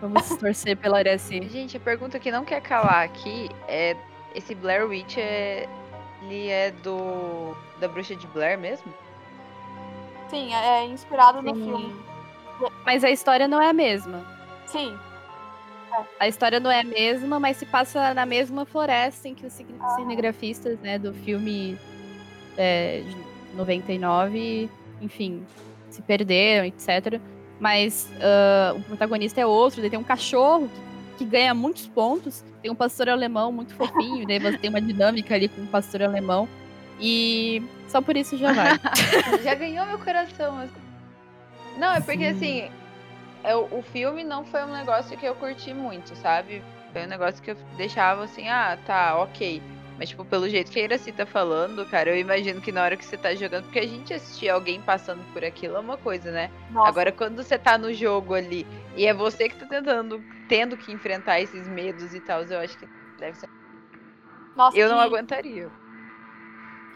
Vamos 0.00 0.28
torcer 0.38 0.76
pela 0.76 0.98
Araci. 0.98 1.48
Gente, 1.48 1.76
a 1.76 1.80
pergunta 1.80 2.18
que 2.18 2.30
não 2.30 2.44
quer 2.44 2.60
calar 2.60 3.04
aqui 3.04 3.48
é: 3.68 3.96
esse 4.34 4.54
Blair 4.54 4.86
Witch 4.86 5.16
é. 5.18 5.68
Ele 6.22 6.48
é 6.48 6.70
do. 6.70 7.54
da 7.78 7.86
bruxa 7.86 8.16
de 8.16 8.26
Blair 8.28 8.58
mesmo? 8.58 8.92
Sim, 10.30 10.54
é 10.54 10.86
inspirado 10.86 11.42
no 11.42 11.54
Sim. 11.54 11.64
filme. 11.64 11.96
Mas 12.86 13.04
a 13.04 13.10
história 13.10 13.46
não 13.46 13.60
é 13.60 13.68
a 13.68 13.72
mesma. 13.74 14.24
Sim, 14.66 14.96
A 16.18 16.26
história 16.26 16.58
não 16.58 16.70
é 16.70 16.80
a 16.80 16.84
mesma, 16.84 17.38
mas 17.38 17.58
se 17.58 17.66
passa 17.66 18.14
na 18.14 18.24
mesma 18.24 18.64
floresta 18.64 19.28
em 19.28 19.34
que 19.34 19.44
os 19.46 19.52
cine- 19.52 19.78
cinegrafistas 19.96 20.78
né, 20.80 20.98
do 20.98 21.12
filme 21.12 21.78
é, 22.56 23.02
de 23.02 23.54
99, 23.56 24.68
enfim, 25.02 25.46
se 25.94 26.02
perderam, 26.02 26.66
etc. 26.66 27.20
Mas 27.60 28.10
ah, 28.20 28.74
o 28.76 28.80
protagonista 28.82 29.40
é 29.40 29.46
outro, 29.46 29.80
daí 29.80 29.90
tem 29.90 29.98
um 29.98 30.04
cachorro 30.04 30.68
que, 30.68 31.18
que 31.18 31.24
ganha 31.24 31.54
muitos 31.54 31.86
pontos, 31.86 32.44
tem 32.60 32.70
um 32.70 32.74
pastor 32.74 33.08
alemão 33.08 33.52
muito 33.52 33.74
fofinho, 33.74 34.26
daí 34.26 34.38
você 34.38 34.58
tem 34.58 34.70
uma 34.70 34.80
dinâmica 34.80 35.34
ali 35.34 35.48
com 35.48 35.62
o 35.62 35.66
pastor 35.66 36.02
alemão. 36.02 36.48
E 37.00 37.62
só 37.88 38.00
por 38.00 38.16
isso 38.16 38.36
já 38.36 38.52
vai. 38.52 38.78
Já 39.42 39.54
ganhou 39.54 39.84
meu 39.86 39.98
coração. 39.98 40.58
assim. 40.58 40.72
Não, 41.76 41.92
é 41.92 42.00
porque 42.00 42.32
Sim. 42.34 42.68
assim. 43.42 43.56
o 43.72 43.78
o 43.78 43.82
filme 43.82 44.22
não 44.22 44.44
foi 44.44 44.62
um 44.64 44.72
negócio 44.72 45.16
que 45.18 45.26
eu 45.26 45.34
curti 45.34 45.74
muito, 45.74 46.14
sabe? 46.16 46.62
Foi 46.92 47.04
um 47.04 47.08
negócio 47.08 47.42
que 47.42 47.50
eu 47.50 47.56
deixava 47.76 48.24
assim, 48.24 48.48
ah, 48.48 48.78
tá, 48.86 49.18
ok. 49.18 49.60
Mas, 49.98 50.08
tipo, 50.08 50.24
pelo 50.24 50.48
jeito 50.48 50.70
que 50.70 50.78
a 50.80 50.82
Iraci 50.82 51.12
tá 51.12 51.24
falando, 51.24 51.86
cara, 51.86 52.10
eu 52.10 52.18
imagino 52.18 52.60
que 52.60 52.72
na 52.72 52.82
hora 52.82 52.96
que 52.96 53.04
você 53.04 53.16
tá 53.16 53.34
jogando, 53.34 53.64
porque 53.64 53.78
a 53.78 53.86
gente 53.86 54.12
assistir 54.12 54.48
alguém 54.48 54.80
passando 54.82 55.24
por 55.32 55.44
aquilo 55.44 55.76
é 55.76 55.80
uma 55.80 55.96
coisa, 55.96 56.30
né? 56.32 56.50
nossa. 56.68 56.88
Agora, 56.88 57.12
quando 57.12 57.36
você 57.42 57.58
tá 57.58 57.78
no 57.78 57.92
jogo 57.92 58.34
ali 58.34 58.66
e 58.96 59.06
é 59.06 59.14
você 59.14 59.48
que 59.48 59.56
tá 59.56 59.66
tentando, 59.66 60.24
tendo 60.48 60.76
que 60.76 60.92
enfrentar 60.92 61.40
esses 61.40 61.68
medos 61.68 62.14
e 62.14 62.20
tal, 62.20 62.42
eu 62.42 62.58
acho 62.58 62.76
que 62.76 62.88
deve 63.18 63.36
ser. 63.38 63.48
nossa, 64.54 64.76
Eu 64.78 64.88
não 64.88 64.98
e- 64.98 65.00
aguentaria. 65.00 65.70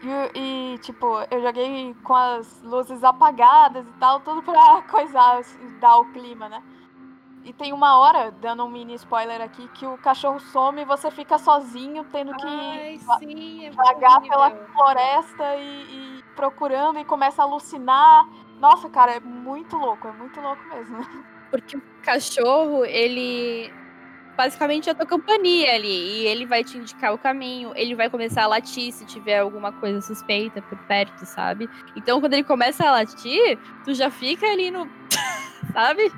E, 0.01 0.73
e, 0.75 0.79
tipo, 0.79 1.05
eu 1.29 1.41
joguei 1.41 1.93
com 2.03 2.15
as 2.15 2.61
luzes 2.61 3.03
apagadas 3.03 3.85
e 3.85 3.93
tal, 3.93 4.21
tudo 4.21 4.41
pra 4.43 4.81
coisar, 4.89 5.41
dar 5.79 5.97
o 5.97 6.05
clima, 6.05 6.47
né? 6.47 6.63
E 7.43 7.53
tem 7.53 7.73
uma 7.73 7.97
hora, 7.97 8.31
dando 8.31 8.65
um 8.65 8.69
mini 8.69 8.95
spoiler 8.95 9.41
aqui, 9.41 9.67
que 9.69 9.85
o 9.85 9.97
cachorro 9.97 10.39
some 10.39 10.81
e 10.81 10.85
você 10.85 11.09
fica 11.09 11.37
sozinho, 11.37 12.05
tendo 12.11 12.35
que 12.35 12.99
sim, 13.19 13.65
é 13.65 13.71
vagar 13.71 14.21
pela 14.21 14.51
floresta 14.51 15.55
e, 15.55 16.19
e 16.19 16.23
procurando 16.35 16.99
e 16.99 17.05
começa 17.05 17.41
a 17.41 17.45
alucinar. 17.45 18.27
Nossa, 18.59 18.89
cara, 18.89 19.13
é 19.13 19.19
muito 19.19 19.77
louco, 19.77 20.07
é 20.07 20.11
muito 20.11 20.39
louco 20.39 20.61
mesmo. 20.67 20.97
Porque 21.49 21.77
o 21.77 21.81
cachorro, 22.03 22.85
ele 22.85 23.73
basicamente 24.39 24.87
é 24.87 24.93
a 24.93 24.95
tua 24.95 25.05
companhia 25.05 25.75
ali. 25.75 26.21
E 26.21 26.27
ele 26.27 26.45
vai 26.45 26.63
te 26.63 26.77
indicar 26.77 27.13
o 27.13 27.17
caminho, 27.17 27.73
ele 27.75 27.93
vai 27.93 28.09
começar 28.09 28.43
a 28.43 28.47
latir 28.47 28.93
se 28.93 29.05
tiver 29.05 29.39
alguma 29.39 29.71
coisa 29.71 29.99
suspeita 30.01 30.61
por 30.61 30.77
perto, 30.79 31.25
sabe? 31.25 31.69
Então 31.95 32.21
quando 32.21 32.33
ele 32.33 32.43
começa 32.43 32.87
a 32.87 32.91
latir, 32.91 33.57
tu 33.83 33.93
já 33.93 34.09
fica 34.09 34.45
ali 34.45 34.71
no. 34.71 34.87
sabe? 35.73 36.11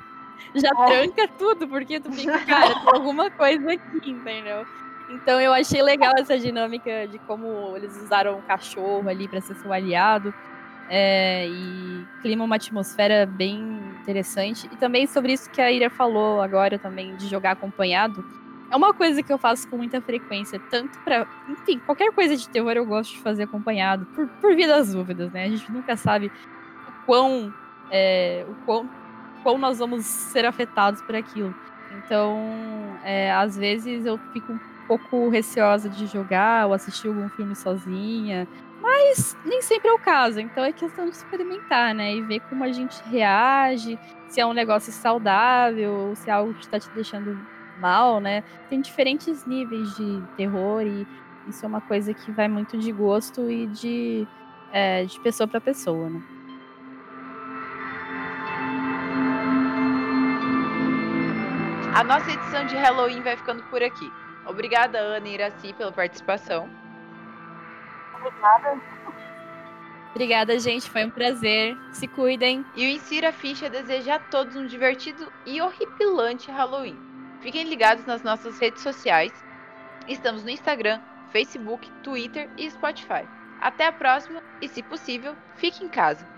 Já 0.54 0.68
É. 0.68 0.86
tranca 0.86 1.28
tudo, 1.38 1.66
porque 1.68 1.98
tu 2.00 2.12
fica, 2.12 2.38
cara, 2.40 2.74
tem 2.74 2.94
alguma 2.94 3.30
coisa 3.30 3.72
aqui, 3.72 4.10
entendeu? 4.10 4.66
Então 5.10 5.40
eu 5.40 5.52
achei 5.52 5.82
legal 5.82 6.12
essa 6.18 6.38
dinâmica 6.38 7.06
de 7.08 7.18
como 7.20 7.76
eles 7.76 7.96
usaram 8.02 8.38
o 8.38 8.42
cachorro 8.42 9.08
ali 9.08 9.28
pra 9.28 9.40
ser 9.40 9.54
seu 9.56 9.72
aliado. 9.72 10.32
É, 10.88 11.46
e 11.48 12.06
clima 12.20 12.44
uma 12.44 12.56
atmosfera 12.56 13.24
bem 13.24 13.58
interessante. 14.02 14.68
E 14.72 14.76
também 14.76 15.06
sobre 15.06 15.32
isso 15.32 15.48
que 15.50 15.60
a 15.60 15.70
Ira 15.70 15.88
falou 15.88 16.42
agora 16.42 16.78
também, 16.78 17.16
de 17.16 17.28
jogar 17.28 17.52
acompanhado. 17.52 18.24
É 18.70 18.76
uma 18.76 18.92
coisa 18.94 19.22
que 19.22 19.32
eu 19.32 19.38
faço 19.38 19.68
com 19.68 19.76
muita 19.76 20.00
frequência, 20.00 20.58
tanto 20.70 20.98
pra. 21.00 21.26
Enfim, 21.48 21.78
qualquer 21.86 22.10
coisa 22.12 22.36
de 22.36 22.48
terror 22.48 22.72
eu 22.72 22.84
gosto 22.86 23.12
de 23.12 23.20
fazer 23.20 23.44
acompanhado, 23.44 24.06
por, 24.06 24.26
por 24.28 24.54
via 24.54 24.66
das 24.68 24.92
dúvidas, 24.92 25.30
né? 25.32 25.44
A 25.44 25.48
gente 25.48 25.70
nunca 25.70 25.94
sabe 25.96 26.26
o 26.88 27.06
quão. 27.06 27.52
é, 27.90 28.44
o 28.48 28.54
quão, 28.66 28.88
quão 29.42 29.58
nós 29.58 29.78
vamos 29.78 30.04
ser 30.04 30.44
afetados 30.44 31.02
por 31.02 31.14
aquilo. 31.14 31.54
Então, 31.98 32.38
é, 33.04 33.32
às 33.32 33.56
vezes 33.56 34.06
eu 34.06 34.18
fico 34.32 34.52
um 34.52 34.60
pouco 34.86 35.28
receosa 35.28 35.88
de 35.88 36.06
jogar 36.06 36.66
ou 36.66 36.74
assistir 36.74 37.08
algum 37.08 37.28
filme 37.30 37.54
sozinha. 37.54 38.48
Mas 38.80 39.36
nem 39.44 39.62
sempre 39.62 39.88
é 39.88 39.92
o 39.92 39.98
caso, 39.98 40.40
então 40.40 40.64
é 40.64 40.72
questão 40.72 41.04
de 41.08 41.14
experimentar, 41.14 41.94
né? 41.94 42.16
E 42.16 42.22
ver 42.22 42.40
como 42.40 42.64
a 42.64 42.72
gente 42.72 43.00
reage, 43.08 43.98
se 44.28 44.40
é 44.40 44.46
um 44.46 44.52
negócio 44.52 44.92
saudável, 44.92 46.12
se 46.16 46.28
é 46.28 46.32
algo 46.32 46.52
que 46.54 46.64
está 46.64 46.80
te 46.80 46.90
deixando 46.90 47.38
mal, 47.78 48.20
né? 48.20 48.42
Tem 48.68 48.80
diferentes 48.80 49.46
níveis 49.46 49.94
de 49.96 50.22
terror 50.36 50.82
e 50.82 51.06
isso 51.48 51.64
é 51.64 51.68
uma 51.68 51.80
coisa 51.80 52.12
que 52.12 52.32
vai 52.32 52.48
muito 52.48 52.76
de 52.76 52.90
gosto 52.90 53.48
e 53.50 53.66
de, 53.68 54.26
é, 54.72 55.04
de 55.04 55.18
pessoa 55.20 55.46
para 55.46 55.60
pessoa, 55.60 56.10
né? 56.10 56.22
A 61.94 62.02
nossa 62.02 62.30
edição 62.30 62.64
de 62.64 62.74
Halloween 62.74 63.20
vai 63.20 63.36
ficando 63.36 63.62
por 63.64 63.82
aqui. 63.82 64.10
Obrigada, 64.46 64.98
Ana 64.98 65.28
e 65.28 65.34
Iraci, 65.34 65.74
pela 65.74 65.92
participação. 65.92 66.66
Obrigada, 70.10 70.58
gente. 70.58 70.88
Foi 70.88 71.04
um 71.04 71.10
prazer. 71.10 71.76
Se 71.92 72.08
cuidem. 72.08 72.64
E 72.74 72.86
o 72.86 72.88
Insira 72.88 73.30
Ficha 73.30 73.68
deseja 73.68 74.14
a 74.14 74.18
todos 74.18 74.56
um 74.56 74.66
divertido 74.66 75.30
e 75.44 75.60
horripilante 75.60 76.50
Halloween. 76.50 76.98
Fiquem 77.42 77.64
ligados 77.64 78.06
nas 78.06 78.22
nossas 78.22 78.58
redes 78.58 78.82
sociais. 78.82 79.32
Estamos 80.08 80.42
no 80.42 80.50
Instagram, 80.50 80.98
Facebook, 81.30 81.90
Twitter 82.02 82.48
e 82.56 82.70
Spotify. 82.70 83.28
Até 83.60 83.86
a 83.86 83.92
próxima 83.92 84.42
e, 84.62 84.68
se 84.68 84.82
possível, 84.82 85.36
fique 85.56 85.84
em 85.84 85.88
casa. 85.90 86.31